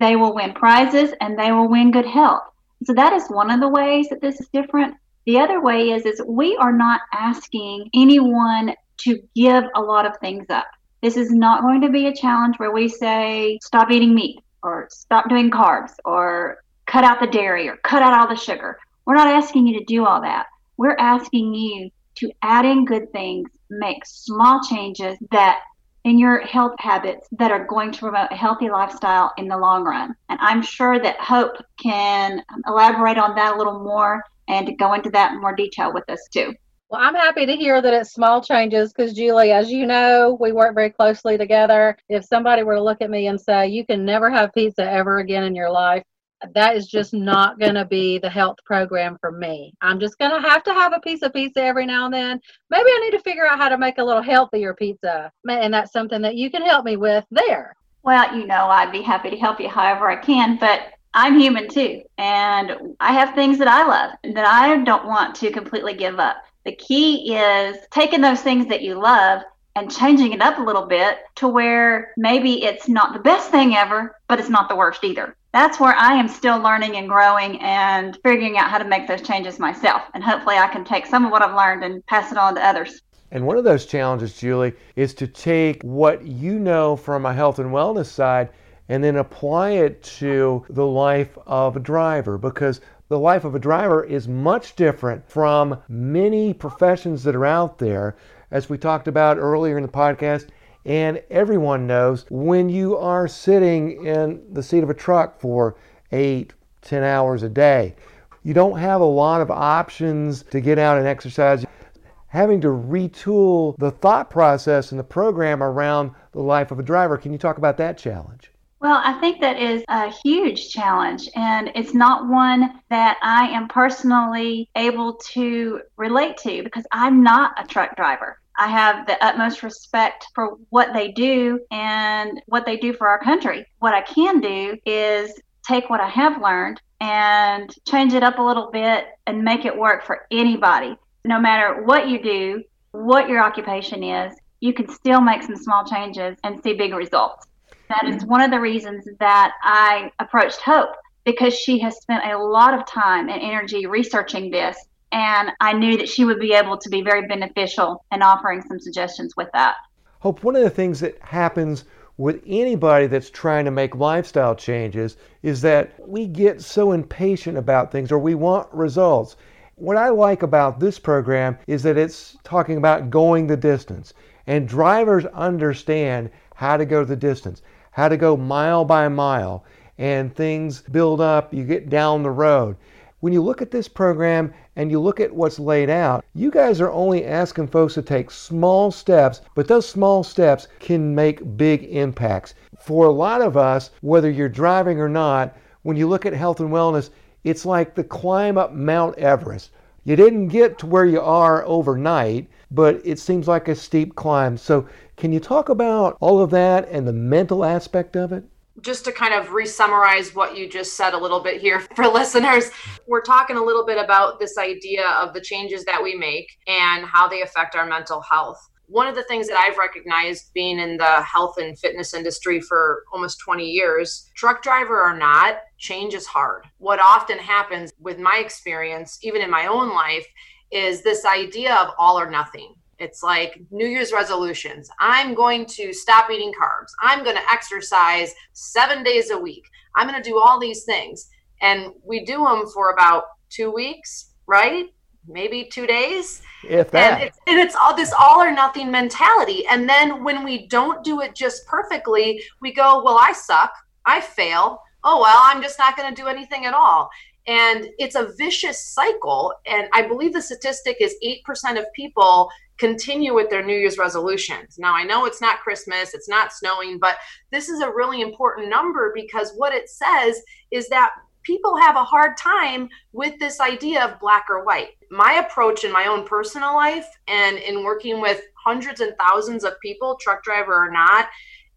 [0.00, 2.42] They will win prizes and they will win good health.
[2.84, 4.94] So that is one of the ways that this is different.
[5.26, 10.16] The other way is is we are not asking anyone to give a lot of
[10.18, 10.66] things up.
[11.02, 14.88] This is not going to be a challenge where we say stop eating meat or
[14.90, 18.78] stop doing carbs or cut out the dairy or cut out all the sugar.
[19.06, 20.46] We're not asking you to do all that.
[20.76, 25.60] We're asking you to add in good things, make small changes that
[26.04, 29.84] in your health habits that are going to promote a healthy lifestyle in the long
[29.84, 30.14] run.
[30.28, 35.10] And I'm sure that Hope can elaborate on that a little more and go into
[35.10, 36.54] that in more detail with us too.
[36.88, 40.52] Well, I'm happy to hear that it's small changes because, Julie, as you know, we
[40.52, 41.96] work very closely together.
[42.08, 45.18] If somebody were to look at me and say, You can never have pizza ever
[45.18, 46.04] again in your life,
[46.54, 49.72] that is just not going to be the health program for me.
[49.80, 52.40] I'm just going to have to have a piece of pizza every now and then.
[52.70, 55.30] Maybe I need to figure out how to make a little healthier pizza.
[55.48, 57.74] And that's something that you can help me with there.
[58.02, 61.68] Well, you know, I'd be happy to help you however I can, but I'm human
[61.68, 62.02] too.
[62.18, 66.36] And I have things that I love that I don't want to completely give up.
[66.64, 69.42] The key is taking those things that you love
[69.76, 73.76] and changing it up a little bit to where maybe it's not the best thing
[73.76, 75.36] ever, but it's not the worst either.
[75.52, 79.22] That's where I am still learning and growing and figuring out how to make those
[79.22, 80.02] changes myself.
[80.14, 82.66] And hopefully, I can take some of what I've learned and pass it on to
[82.66, 83.02] others.
[83.30, 87.58] And one of those challenges, Julie, is to take what you know from a health
[87.58, 88.48] and wellness side
[88.88, 93.58] and then apply it to the life of a driver because the life of a
[93.58, 98.16] driver is much different from many professions that are out there
[98.56, 100.48] as we talked about earlier in the podcast.
[100.86, 105.76] And everyone knows when you are sitting in the seat of a truck for
[106.10, 107.94] eight, ten hours a day,
[108.44, 111.66] you don't have a lot of options to get out and exercise.
[112.28, 117.18] Having to retool the thought process and the program around the life of a driver.
[117.18, 118.50] Can you talk about that challenge?
[118.80, 123.68] Well, I think that is a huge challenge, and it's not one that I am
[123.68, 128.38] personally able to relate to because I'm not a truck driver.
[128.58, 133.18] I have the utmost respect for what they do and what they do for our
[133.18, 133.66] country.
[133.78, 135.32] What I can do is
[135.66, 139.76] take what I have learned and change it up a little bit and make it
[139.76, 140.96] work for anybody.
[141.24, 145.84] No matter what you do, what your occupation is, you can still make some small
[145.84, 147.46] changes and see big results.
[147.88, 150.90] That is one of the reasons that I approached Hope
[151.24, 154.78] because she has spent a lot of time and energy researching this
[155.16, 158.78] and I knew that she would be able to be very beneficial in offering some
[158.78, 159.76] suggestions with that.
[160.20, 161.86] Hope, one of the things that happens
[162.18, 167.90] with anybody that's trying to make lifestyle changes is that we get so impatient about
[167.90, 169.36] things or we want results.
[169.76, 174.12] What I like about this program is that it's talking about going the distance,
[174.46, 179.64] and drivers understand how to go the distance, how to go mile by mile,
[179.96, 182.76] and things build up, you get down the road.
[183.20, 186.80] When you look at this program and you look at what's laid out, you guys
[186.80, 191.84] are only asking folks to take small steps, but those small steps can make big
[191.84, 192.54] impacts.
[192.78, 196.60] For a lot of us, whether you're driving or not, when you look at health
[196.60, 197.10] and wellness,
[197.42, 199.70] it's like the climb up Mount Everest.
[200.04, 204.56] You didn't get to where you are overnight, but it seems like a steep climb.
[204.56, 204.86] So,
[205.16, 208.44] can you talk about all of that and the mental aspect of it?
[208.80, 212.70] Just to kind of re-summarize what you just said a little bit here for listeners
[213.06, 217.04] we're talking a little bit about this idea of the changes that we make and
[217.06, 218.58] how they affect our mental health
[218.88, 223.02] one of the things that I've recognized being in the health and fitness industry for
[223.12, 226.66] almost 20 years, truck driver or not, change is hard.
[226.78, 230.26] What often happens with my experience, even in my own life,
[230.70, 232.74] is this idea of all or nothing.
[232.98, 234.88] It's like New Year's resolutions.
[234.98, 236.90] I'm going to stop eating carbs.
[237.02, 239.64] I'm going to exercise seven days a week.
[239.96, 241.28] I'm going to do all these things.
[241.60, 244.86] And we do them for about two weeks, right?
[245.28, 246.42] Maybe two days.
[246.68, 247.14] If that.
[247.14, 249.66] And it's, and it's all this all or nothing mentality.
[249.70, 253.72] And then when we don't do it just perfectly, we go, well, I suck.
[254.06, 254.80] I fail.
[255.04, 257.10] Oh, well, I'm just not going to do anything at all.
[257.46, 259.52] And it's a vicious cycle.
[259.66, 264.78] And I believe the statistic is 8% of people continue with their New Year's resolutions.
[264.78, 267.16] Now, I know it's not Christmas, it's not snowing, but
[267.50, 271.10] this is a really important number because what it says is that
[271.42, 274.90] people have a hard time with this idea of black or white.
[275.10, 279.80] My approach in my own personal life and in working with hundreds and thousands of
[279.80, 281.28] people, truck driver or not,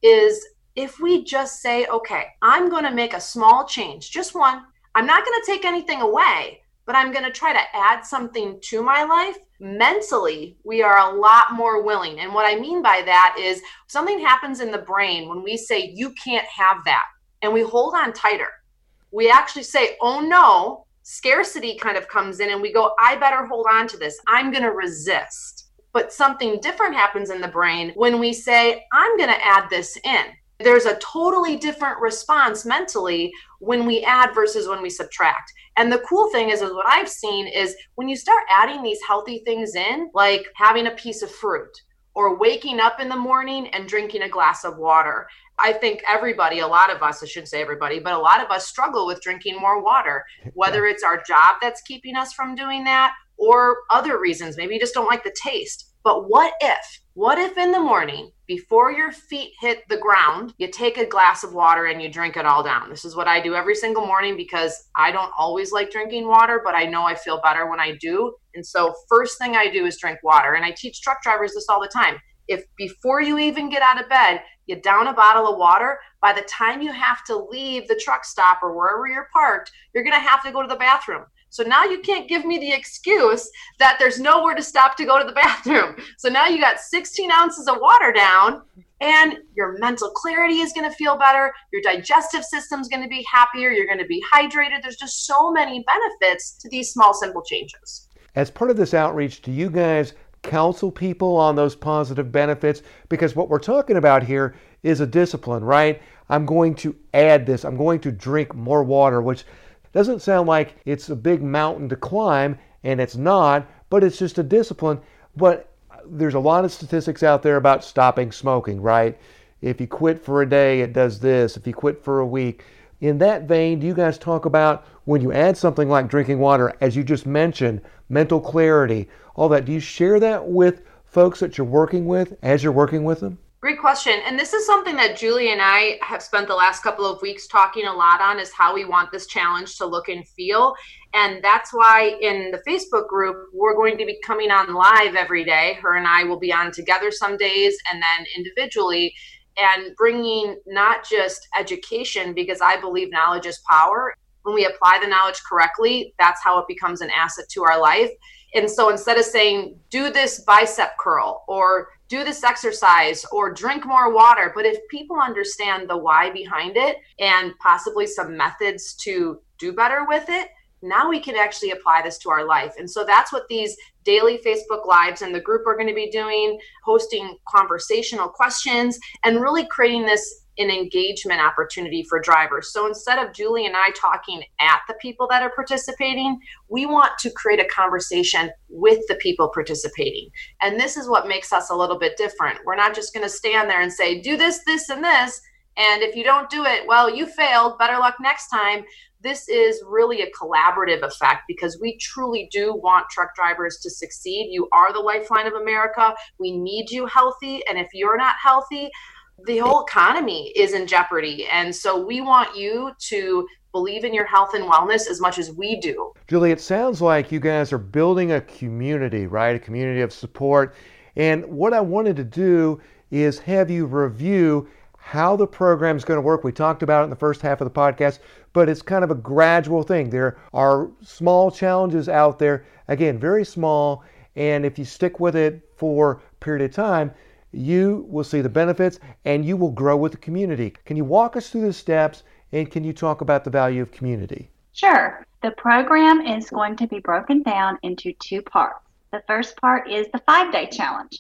[0.02, 0.44] is
[0.76, 4.64] if we just say, okay, I'm going to make a small change, just one.
[4.96, 8.60] I'm not going to take anything away, but I'm going to try to add something
[8.64, 9.38] to my life.
[9.60, 12.20] Mentally, we are a lot more willing.
[12.20, 15.92] And what I mean by that is something happens in the brain when we say,
[15.94, 17.06] you can't have that,
[17.44, 18.48] and we hold on tighter.
[19.12, 23.46] We actually say, oh no, scarcity kind of comes in, and we go, I better
[23.46, 24.20] hold on to this.
[24.26, 25.68] I'm going to resist.
[25.94, 29.96] But something different happens in the brain when we say, I'm going to add this
[30.04, 30.24] in
[30.60, 35.52] there's a totally different response mentally when we add versus when we subtract.
[35.78, 39.00] And the cool thing is, is what I've seen is when you start adding these
[39.08, 41.70] healthy things in, like having a piece of fruit
[42.16, 45.28] or waking up in the morning and drinking a glass of water.
[45.58, 48.50] I think everybody, a lot of us, I shouldn't say everybody, but a lot of
[48.50, 52.84] us struggle with drinking more water, whether it's our job that's keeping us from doing
[52.86, 54.58] that or other reasons.
[54.58, 55.86] Maybe you just don't like the taste.
[56.04, 60.70] But what if, what if in the morning, before your feet hit the ground, you
[60.70, 62.90] take a glass of water and you drink it all down?
[62.90, 66.62] This is what I do every single morning because I don't always like drinking water,
[66.64, 68.34] but I know I feel better when I do.
[68.56, 70.54] And so, first thing I do is drink water.
[70.54, 72.16] And I teach truck drivers this all the time.
[72.48, 76.32] If before you even get out of bed, you down a bottle of water, by
[76.34, 80.16] the time you have to leave the truck stop or wherever you're parked, you're going
[80.16, 81.26] to have to go to the bathroom.
[81.50, 85.20] So now you can't give me the excuse that there's nowhere to stop to go
[85.20, 85.96] to the bathroom.
[86.18, 88.62] So now you got 16 ounces of water down,
[89.02, 91.54] and your mental clarity is going to feel better.
[91.72, 93.72] Your digestive system is going to be happier.
[93.72, 94.82] You're going to be hydrated.
[94.82, 98.08] There's just so many benefits to these small, simple changes.
[98.36, 102.82] As part of this outreach, do you guys counsel people on those positive benefits?
[103.10, 106.02] Because what we're talking about here is a discipline, right?
[106.30, 109.46] I'm going to add this, I'm going to drink more water, which
[109.94, 114.38] doesn't sound like it's a big mountain to climb, and it's not, but it's just
[114.38, 115.00] a discipline.
[115.36, 115.72] But
[116.06, 119.18] there's a lot of statistics out there about stopping smoking, right?
[119.62, 121.58] If you quit for a day, it does this.
[121.58, 122.64] If you quit for a week.
[123.02, 126.76] In that vein, do you guys talk about when you add something like drinking water,
[126.82, 129.66] as you just mentioned, mental clarity, all that?
[129.66, 133.38] Do you share that with folks that you're working with as you're working with them?
[133.62, 134.22] Great question.
[134.26, 137.46] And this is something that Julie and I have spent the last couple of weeks
[137.46, 140.74] talking a lot on is how we want this challenge to look and feel.
[141.14, 145.44] And that's why in the Facebook group, we're going to be coming on live every
[145.44, 145.78] day.
[145.82, 149.14] Her and I will be on together some days and then individually
[149.58, 154.14] and bringing not just education, because I believe knowledge is power.
[154.44, 158.10] When we apply the knowledge correctly, that's how it becomes an asset to our life.
[158.56, 163.86] And so instead of saying, do this bicep curl or do this exercise or drink
[163.86, 164.52] more water.
[164.54, 170.06] But if people understand the why behind it and possibly some methods to do better
[170.08, 170.50] with it,
[170.82, 172.74] now we can actually apply this to our life.
[172.78, 176.10] And so that's what these daily Facebook Lives and the group are going to be
[176.10, 182.72] doing, hosting conversational questions and really creating this an engagement opportunity for drivers.
[182.72, 186.38] So instead of Julie and I talking at the people that are participating,
[186.68, 190.30] we want to create a conversation with the people participating.
[190.62, 192.60] And this is what makes us a little bit different.
[192.66, 195.42] We're not just going to stand there and say, do this, this, and this.
[195.78, 197.78] And if you don't do it, well, you failed.
[197.80, 198.84] Better luck next time.
[199.22, 204.50] This is really a collaborative effect because we truly do want truck drivers to succeed.
[204.52, 206.14] You are the lifeline of America.
[206.38, 207.62] We need you healthy.
[207.68, 208.90] And if you're not healthy,
[209.46, 211.48] the whole economy is in jeopardy.
[211.52, 215.52] And so we want you to believe in your health and wellness as much as
[215.52, 216.12] we do.
[216.28, 219.56] Julie, it sounds like you guys are building a community, right?
[219.56, 220.76] A community of support.
[221.16, 222.82] And what I wanted to do
[223.12, 224.68] is have you review
[224.98, 226.44] how the program is going to work.
[226.44, 228.20] We talked about it in the first half of the podcast,
[228.54, 230.10] but it's kind of a gradual thing.
[230.10, 234.04] There are small challenges out there, again, very small,
[234.36, 237.12] And if you stick with it for a period of time,
[237.52, 240.74] you will see the benefits and you will grow with the community.
[240.86, 243.92] Can you walk us through the steps and can you talk about the value of
[243.92, 244.50] community?
[244.74, 245.26] Sure.
[245.42, 248.80] The program is going to be broken down into two parts.
[249.12, 251.20] The first part is the five day challenge.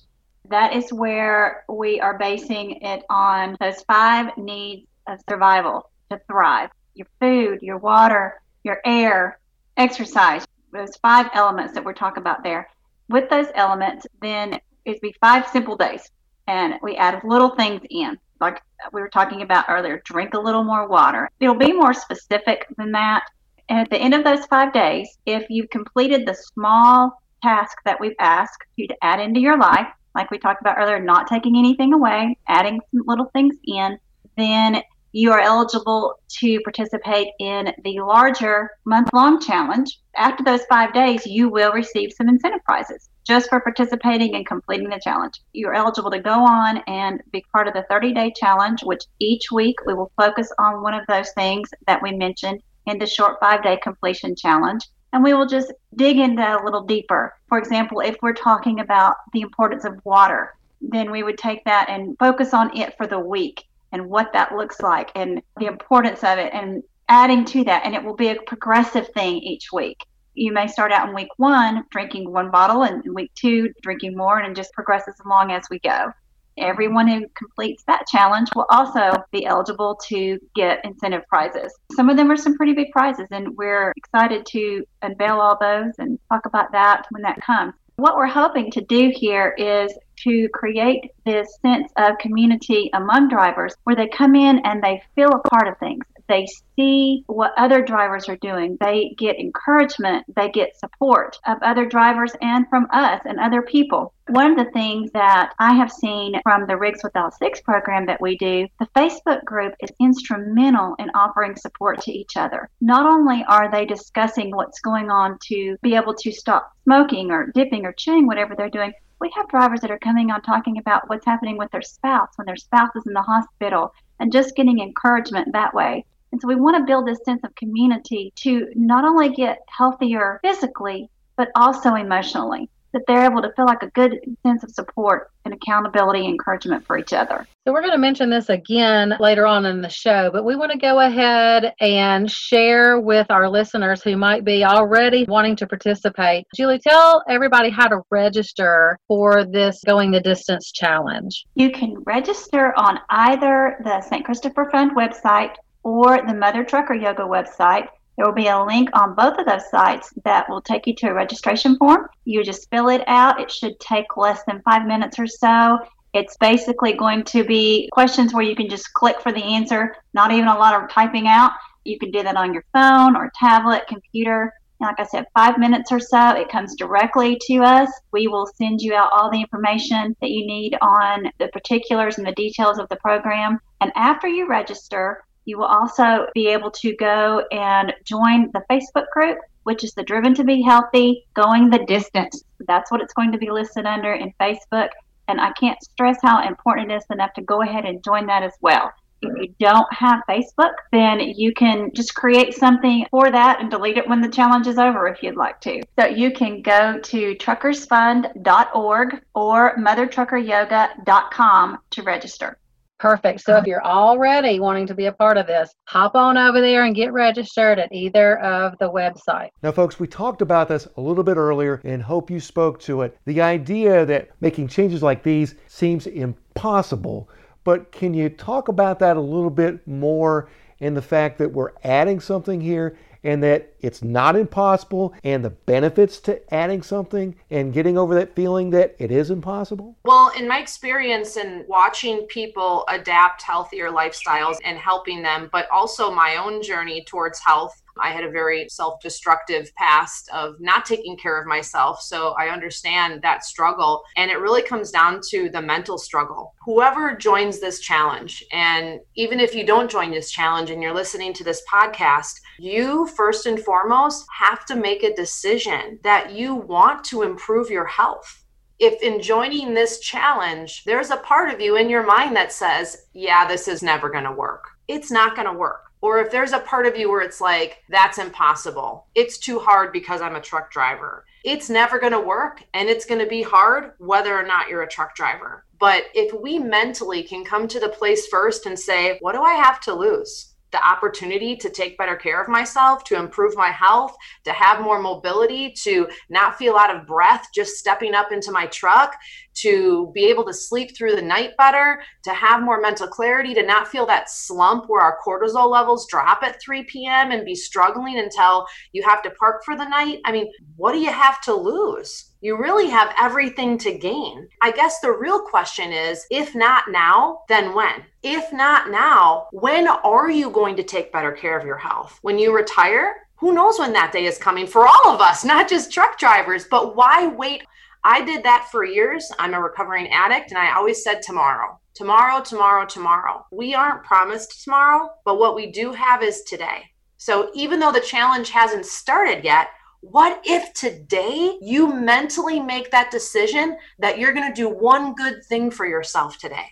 [0.49, 6.69] That is where we are basing it on those five needs of survival to thrive
[6.95, 9.39] your food, your water, your air,
[9.77, 12.69] exercise, those five elements that we're talking about there.
[13.07, 16.11] With those elements, then it'd be five simple days.
[16.49, 18.59] And we add little things in, like
[18.91, 21.29] we were talking about earlier drink a little more water.
[21.39, 23.23] It'll be more specific than that.
[23.69, 27.99] And at the end of those five days, if you've completed the small task that
[27.99, 29.85] we've asked you to add into your life,
[30.15, 33.99] like we talked about earlier, not taking anything away, adding some little things in,
[34.35, 34.81] then
[35.11, 39.99] you are eligible to participate in the larger month long challenge.
[40.15, 44.89] After those five days, you will receive some incentive prizes just for participating and completing
[44.89, 45.39] the challenge.
[45.53, 49.51] You're eligible to go on and be part of the 30 day challenge, which each
[49.51, 53.39] week we will focus on one of those things that we mentioned in the short
[53.39, 54.83] five day completion challenge.
[55.13, 57.35] And we will just dig into that a little deeper.
[57.49, 61.87] For example, if we're talking about the importance of water, then we would take that
[61.87, 66.23] and focus on it for the week and what that looks like and the importance
[66.23, 67.85] of it and adding to that.
[67.85, 70.03] And it will be a progressive thing each week.
[70.39, 74.15] You may start out in week one drinking one bottle, and in week two, drinking
[74.15, 76.13] more, and just progresses along as we go.
[76.57, 81.77] Everyone who completes that challenge will also be eligible to get incentive prizes.
[81.91, 85.91] Some of them are some pretty big prizes, and we're excited to unveil all those
[85.97, 87.73] and talk about that when that comes.
[87.97, 93.75] What we're hoping to do here is to create this sense of community among drivers
[93.83, 96.05] where they come in and they feel a part of things.
[96.29, 98.77] They see what other drivers are doing.
[98.79, 100.25] They get encouragement.
[100.35, 104.13] They get support of other drivers and from us and other people.
[104.27, 108.21] One of the things that I have seen from the Rigs Without Cigs program that
[108.21, 112.69] we do, the Facebook group is instrumental in offering support to each other.
[112.79, 117.51] Not only are they discussing what's going on to be able to stop smoking or
[117.55, 121.09] dipping or chewing, whatever they're doing, we have drivers that are coming on talking about
[121.09, 124.79] what's happening with their spouse when their spouse is in the hospital and just getting
[124.79, 126.05] encouragement that way.
[126.31, 130.39] And so we want to build this sense of community to not only get healthier
[130.43, 135.31] physically, but also emotionally that they're able to feel like a good sense of support
[135.45, 137.47] and accountability and encouragement for each other.
[137.65, 140.71] So, we're going to mention this again later on in the show, but we want
[140.71, 146.45] to go ahead and share with our listeners who might be already wanting to participate.
[146.55, 151.45] Julie, tell everybody how to register for this Going the Distance challenge.
[151.55, 154.25] You can register on either the St.
[154.25, 157.87] Christopher Fund website or the Mother Trucker Yoga website.
[158.17, 161.07] There will be a link on both of those sites that will take you to
[161.07, 162.07] a registration form.
[162.25, 163.39] You just fill it out.
[163.39, 165.79] It should take less than five minutes or so.
[166.13, 170.31] It's basically going to be questions where you can just click for the answer, not
[170.31, 171.51] even a lot of typing out.
[171.85, 174.53] You can do that on your phone or tablet, computer.
[174.81, 177.89] like I said, five minutes or so, it comes directly to us.
[178.11, 182.25] We will send you out all the information that you need on the particulars and
[182.25, 183.59] the details of the program.
[183.81, 189.09] And after you register, you will also be able to go and join the Facebook
[189.11, 192.43] group, which is the Driven to Be Healthy Going the Distance.
[192.67, 194.89] That's what it's going to be listed under in Facebook.
[195.27, 198.43] And I can't stress how important it is enough to go ahead and join that
[198.43, 198.93] as well.
[199.21, 203.97] If you don't have Facebook, then you can just create something for that and delete
[203.97, 205.81] it when the challenge is over if you'd like to.
[205.99, 212.57] So you can go to truckersfund.org or mothertruckeryoga.com to register.
[212.99, 213.39] Perfect.
[213.41, 216.83] So if you're already wanting to be a part of this, hop on over there
[216.83, 219.51] and get registered at either of the websites.
[219.63, 223.03] Now, folks, we talked about this a little bit earlier and hope you spoke to
[223.03, 223.17] it.
[223.25, 227.29] The idea that making changes like these seems impossible,
[227.63, 231.71] but can you talk about that a little bit more in the fact that we're
[231.83, 237.73] adding something here and that it's not impossible and the benefits to adding something and
[237.73, 239.95] getting over that feeling that it is impossible?
[240.03, 246.11] Well, in my experience in watching people adapt healthier lifestyles and helping them, but also
[246.11, 251.17] my own journey towards health, I had a very self destructive past of not taking
[251.17, 252.01] care of myself.
[252.01, 254.03] So I understand that struggle.
[254.17, 256.53] And it really comes down to the mental struggle.
[256.65, 261.33] Whoever joins this challenge, and even if you don't join this challenge and you're listening
[261.33, 267.03] to this podcast, you first and foremost have to make a decision that you want
[267.05, 268.43] to improve your health
[268.79, 273.07] if in joining this challenge, there's a part of you in your mind that says,
[273.13, 274.63] yeah, this is never going to work.
[274.87, 275.88] It's not going to work.
[276.01, 279.91] Or if there's a part of you where it's like, that's impossible, it's too hard
[279.91, 281.25] because I'm a truck driver.
[281.43, 284.83] it's never going to work and it's going to be hard whether or not you're
[284.83, 285.65] a truck driver.
[285.79, 289.53] But if we mentally can come to the place first and say, what do I
[289.53, 290.49] have to lose?
[290.71, 295.01] the opportunity to take better care of myself, to improve my health, to have more
[295.01, 299.15] mobility, to not feel out of breath just stepping up into my truck,
[299.61, 303.63] to be able to sleep through the night better, to have more mental clarity, to
[303.63, 307.31] not feel that slump where our cortisol levels drop at 3 p.m.
[307.31, 310.19] and be struggling until you have to park for the night.
[310.25, 312.29] I mean, what do you have to lose?
[312.41, 314.47] you really have everything to gain.
[314.61, 318.05] I guess the real question is if not now, then when?
[318.23, 322.17] If not now, when are you going to take better care of your health?
[322.21, 323.27] When you retire?
[323.37, 326.65] Who knows when that day is coming for all of us, not just truck drivers,
[326.69, 327.63] but why wait?
[328.03, 329.29] I did that for years.
[329.39, 333.45] I'm a recovering addict, and I always said tomorrow, tomorrow, tomorrow, tomorrow.
[333.51, 336.83] We aren't promised tomorrow, but what we do have is today.
[337.17, 339.67] So even though the challenge hasn't started yet,
[340.01, 345.43] what if today you mentally make that decision that you're going to do one good
[345.49, 346.67] thing for yourself today?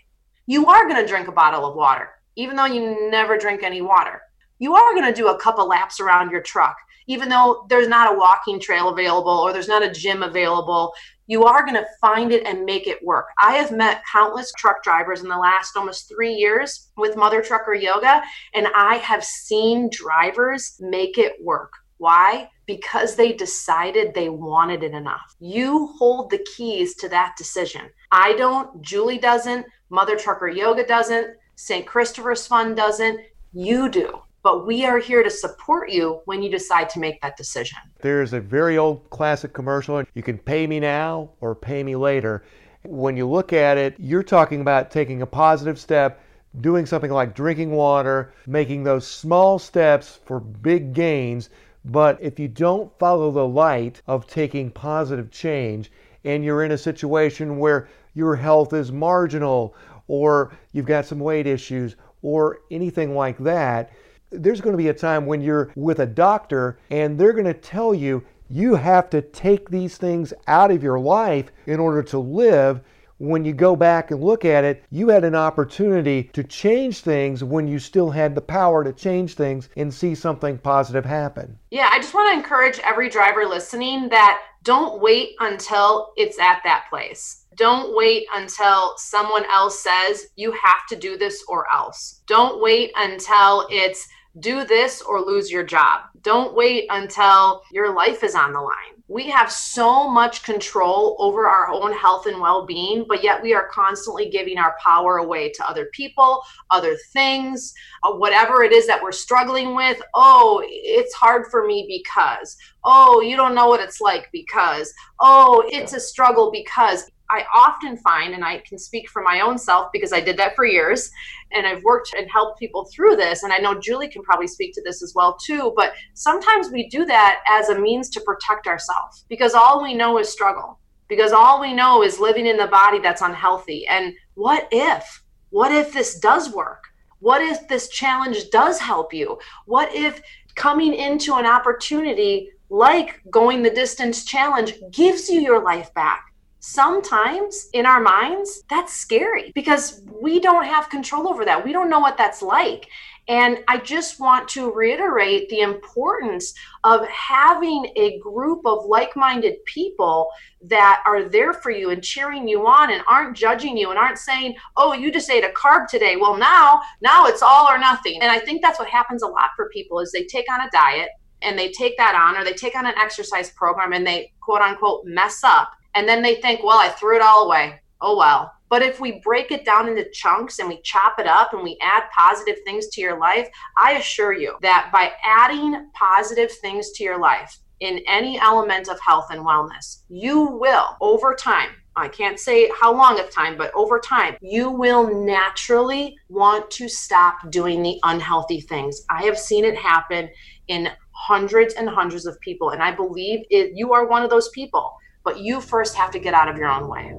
[0.45, 3.81] You are going to drink a bottle of water, even though you never drink any
[3.81, 4.21] water.
[4.59, 8.13] You are going to do a couple laps around your truck, even though there's not
[8.13, 10.93] a walking trail available or there's not a gym available.
[11.27, 13.27] You are going to find it and make it work.
[13.41, 17.73] I have met countless truck drivers in the last almost three years with Mother Trucker
[17.73, 18.23] Yoga,
[18.53, 21.73] and I have seen drivers make it work.
[21.97, 22.49] Why?
[22.65, 25.35] Because they decided they wanted it enough.
[25.39, 27.89] You hold the keys to that decision.
[28.11, 31.85] I don't, Julie doesn't, Mother Trucker Yoga doesn't, St.
[31.85, 33.19] Christopher's Fund doesn't.
[33.51, 34.21] You do.
[34.47, 37.79] But we are here to support you when you decide to make that decision.
[37.99, 42.45] There's a very old classic commercial you can pay me now or pay me later.
[42.85, 46.21] When you look at it, you're talking about taking a positive step
[46.61, 51.49] doing something like drinking water, making those small steps for big gains
[51.83, 55.91] but if you don't follow the light of taking positive change
[56.23, 59.75] and you're in a situation where your health is marginal
[60.07, 63.91] or you've got some weight issues or anything like that,
[64.29, 67.53] there's going to be a time when you're with a doctor and they're going to
[67.53, 72.19] tell you you have to take these things out of your life in order to
[72.19, 72.81] live
[73.19, 77.43] when you go back and look at it, you had an opportunity to change things
[77.43, 81.57] when you still had the power to change things and see something positive happen.
[81.71, 86.61] Yeah, I just want to encourage every driver listening that don't wait until it's at
[86.63, 87.45] that place.
[87.55, 92.21] Don't wait until someone else says you have to do this or else.
[92.27, 94.07] Don't wait until it's
[94.39, 96.01] do this or lose your job.
[96.21, 98.97] Don't wait until your life is on the line.
[99.07, 103.69] We have so much control over our own health and well-being but yet we are
[103.69, 107.73] constantly giving our power away to other people other things
[108.03, 110.01] uh, whatever it is that we're struggling with.
[110.13, 115.63] Oh it's hard for me because oh you don't know what it's like because oh
[115.67, 119.91] it's a struggle because I often find, and I can speak for my own self
[119.91, 121.11] because I did that for years,
[121.51, 123.43] and I've worked and helped people through this.
[123.43, 125.73] And I know Julie can probably speak to this as well too.
[125.75, 130.17] But sometimes we do that as a means to protect ourselves because all we know
[130.19, 130.79] is struggle.
[131.09, 133.87] Because all we know is living in the body that's unhealthy.
[133.87, 135.23] And what if?
[135.51, 136.83] What if this does work?
[137.19, 139.39] What if this challenge does help you?
[139.65, 140.21] What if
[140.55, 146.26] coming into an opportunity like going the distance challenge gives you your life back?
[146.67, 151.63] Sometimes in our minds, that's scary because we don't have control over that.
[151.63, 152.87] We don't know what that's like.
[153.29, 156.53] And I just want to reiterate the importance
[156.83, 160.27] of having a group of like minded people
[160.63, 164.17] that are there for you and cheering you on and aren't judging you and aren't
[164.17, 166.17] saying, oh, you just ate a carb today.
[166.17, 168.21] Well, now, now it's all or nothing.
[168.21, 170.69] And I think that's what happens a lot for people is they take on a
[170.71, 171.09] diet
[171.41, 174.61] and they take that on or they take on an exercise program and they quote
[174.61, 177.79] unquote mess up and then they think, well, I threw it all away.
[178.01, 178.53] Oh, well.
[178.69, 181.75] But if we break it down into chunks and we chop it up and we
[181.81, 187.03] add positive things to your life, I assure you that by adding positive things to
[187.03, 191.69] your life in any element of health and wellness, you will over time.
[191.95, 196.87] I can't say how long of time, but over time, you will naturally want to
[196.87, 199.01] stop doing the unhealthy things.
[199.09, 200.29] I have seen it happen
[200.67, 204.49] in hundreds and hundreds of people, and I believe it, you are one of those
[204.49, 204.93] people
[205.27, 207.13] but you first have to get out of your own way.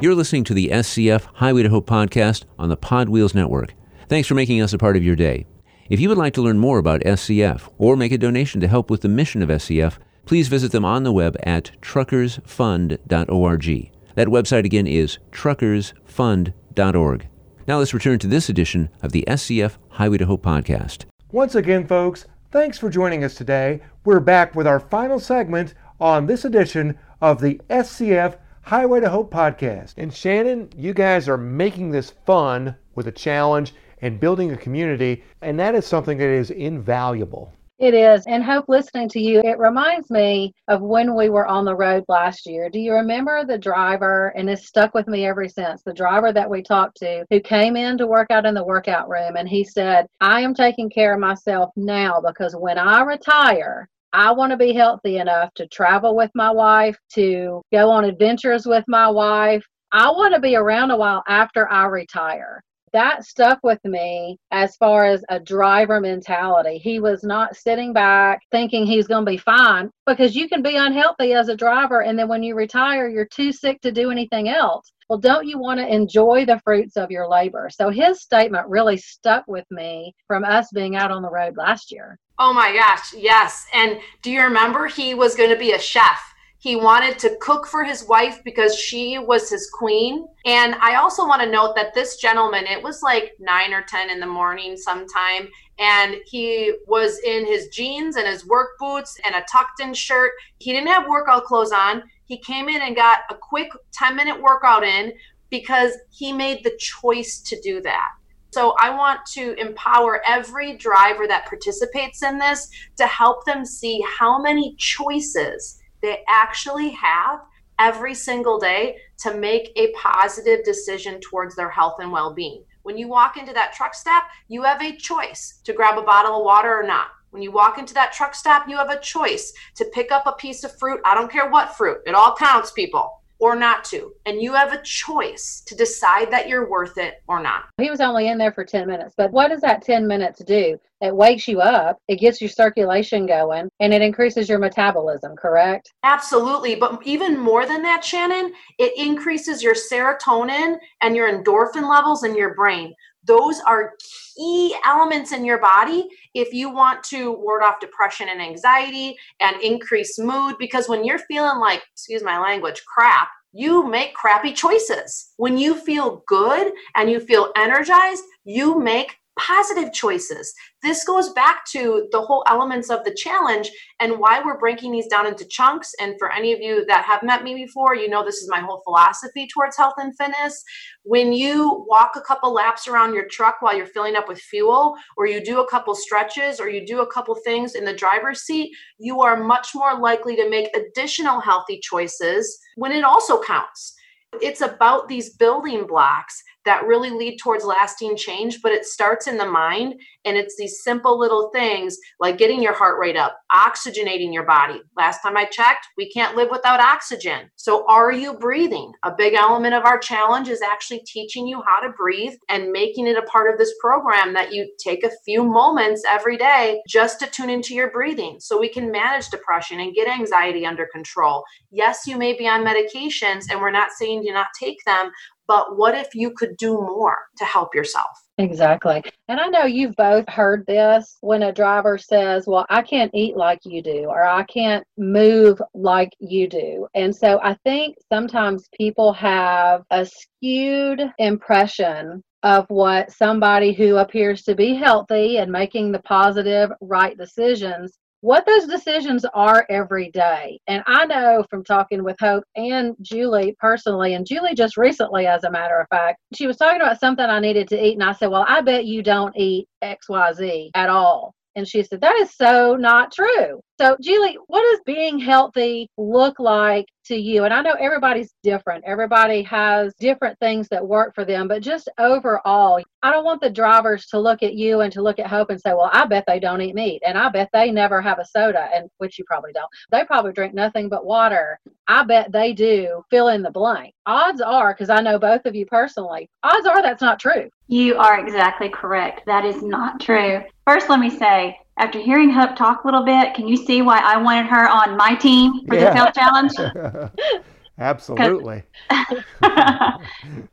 [0.00, 3.74] You're listening to the SCF Highway to Hope podcast on the PodWheels Network.
[4.08, 5.44] Thanks for making us a part of your day.
[5.90, 8.88] If you would like to learn more about SCF or make a donation to help
[8.88, 13.90] with the mission of SCF, please visit them on the web at truckersfund.org.
[14.14, 17.28] That website again is truckersfund.org.
[17.68, 21.04] Now let's return to this edition of the SCF Highway to Hope podcast.
[21.30, 23.80] Once again, folks, Thanks for joining us today.
[24.04, 29.32] We're back with our final segment on this edition of the SCF Highway to Hope
[29.32, 29.94] podcast.
[29.96, 35.24] And Shannon, you guys are making this fun with a challenge and building a community,
[35.40, 37.52] and that is something that is invaluable.
[37.78, 38.26] It is.
[38.26, 42.04] And Hope, listening to you, it reminds me of when we were on the road
[42.08, 42.70] last year.
[42.70, 46.48] Do you remember the driver, and it's stuck with me ever since, the driver that
[46.48, 49.62] we talked to who came in to work out in the workout room and he
[49.62, 54.56] said, I am taking care of myself now because when I retire, I want to
[54.56, 59.64] be healthy enough to travel with my wife, to go on adventures with my wife.
[59.92, 62.62] I want to be around a while after I retire
[62.96, 66.78] that stuck with me as far as a driver mentality.
[66.78, 70.76] He was not sitting back thinking he's going to be fine because you can be
[70.76, 74.48] unhealthy as a driver and then when you retire you're too sick to do anything
[74.48, 74.90] else.
[75.10, 77.68] Well, don't you want to enjoy the fruits of your labor?
[77.70, 81.92] So his statement really stuck with me from us being out on the road last
[81.92, 82.18] year.
[82.38, 83.66] Oh my gosh, yes.
[83.74, 86.18] And do you remember he was going to be a chef?
[86.58, 90.26] He wanted to cook for his wife because she was his queen.
[90.46, 94.10] And I also want to note that this gentleman, it was like nine or 10
[94.10, 95.48] in the morning sometime,
[95.78, 100.32] and he was in his jeans and his work boots and a tucked in shirt.
[100.58, 102.02] He didn't have workout clothes on.
[102.24, 105.12] He came in and got a quick 10 minute workout in
[105.50, 108.08] because he made the choice to do that.
[108.50, 114.02] So I want to empower every driver that participates in this to help them see
[114.18, 117.40] how many choices they actually have
[117.80, 122.62] every single day to make a positive decision towards their health and well being.
[122.84, 126.38] When you walk into that truck stop, you have a choice to grab a bottle
[126.38, 127.08] of water or not.
[127.30, 130.32] When you walk into that truck stop, you have a choice to pick up a
[130.32, 131.00] piece of fruit.
[131.04, 134.12] I don't care what fruit, it all counts, people or not to.
[134.24, 137.64] And you have a choice to decide that you're worth it or not.
[137.78, 140.78] He was only in there for 10 minutes, but what does that 10 minutes do?
[141.02, 145.92] It wakes you up, it gets your circulation going, and it increases your metabolism, correct?
[146.04, 146.74] Absolutely.
[146.74, 152.34] But even more than that, Shannon, it increases your serotonin and your endorphin levels in
[152.34, 152.94] your brain.
[153.26, 153.94] Those are
[154.36, 159.60] key elements in your body if you want to ward off depression and anxiety and
[159.60, 160.56] increase mood.
[160.58, 165.32] Because when you're feeling like, excuse my language, crap, you make crappy choices.
[165.36, 170.52] When you feel good and you feel energized, you make positive choices.
[170.82, 173.70] This goes back to the whole elements of the challenge
[174.00, 175.92] and why we're breaking these down into chunks.
[176.00, 178.60] And for any of you that have met me before, you know this is my
[178.60, 180.62] whole philosophy towards health and fitness.
[181.02, 184.94] When you walk a couple laps around your truck while you're filling up with fuel,
[185.16, 188.40] or you do a couple stretches, or you do a couple things in the driver's
[188.40, 193.94] seat, you are much more likely to make additional healthy choices when it also counts.
[194.42, 199.38] It's about these building blocks that really lead towards lasting change, but it starts in
[199.38, 199.94] the mind.
[200.24, 204.82] And it's these simple little things like getting your heart rate up, oxygenating your body.
[204.96, 207.50] Last time I checked, we can't live without oxygen.
[207.56, 208.92] So, are you breathing?
[209.04, 213.06] A big element of our challenge is actually teaching you how to breathe and making
[213.06, 217.20] it a part of this program that you take a few moments every day just
[217.20, 221.44] to tune into your breathing so we can manage depression and get anxiety under control.
[221.70, 225.10] Yes, you may be on medications, and we're not saying do not take them,
[225.48, 228.06] but what if you could do more to help yourself?
[228.38, 229.02] Exactly.
[229.28, 233.36] And I know you've both heard this when a driver says, Well, I can't eat
[233.36, 236.86] like you do, or I can't move like you do.
[236.94, 244.42] And so I think sometimes people have a skewed impression of what somebody who appears
[244.42, 250.58] to be healthy and making the positive, right decisions what those decisions are every day.
[250.66, 255.44] And I know from talking with Hope and Julie personally, and Julie just recently, as
[255.44, 257.94] a matter of fact, she was talking about something I needed to eat.
[257.94, 261.34] And I said, Well, I bet you don't eat XYZ at all.
[261.56, 263.60] And she said, That is so not true.
[263.78, 267.44] So, Julie, what does being healthy look like to you?
[267.44, 268.84] And I know everybody's different.
[268.86, 273.50] Everybody has different things that work for them, but just overall, I don't want the
[273.50, 276.24] drivers to look at you and to look at Hope and say, "Well, I bet
[276.26, 279.26] they don't eat meat, and I bet they never have a soda," and which you
[279.26, 279.68] probably don't.
[279.90, 281.58] They probably drink nothing but water.
[281.86, 283.04] I bet they do.
[283.10, 283.92] Fill in the blank.
[284.06, 287.50] Odds are, because I know both of you personally, odds are that's not true.
[287.68, 289.26] You are exactly correct.
[289.26, 290.42] That is not true.
[290.64, 293.98] First, let me say after hearing Hope talk a little bit, can you see why
[293.98, 295.90] I wanted her on my team for yeah.
[295.90, 297.10] the Health Challenge?
[297.78, 298.62] Absolutely.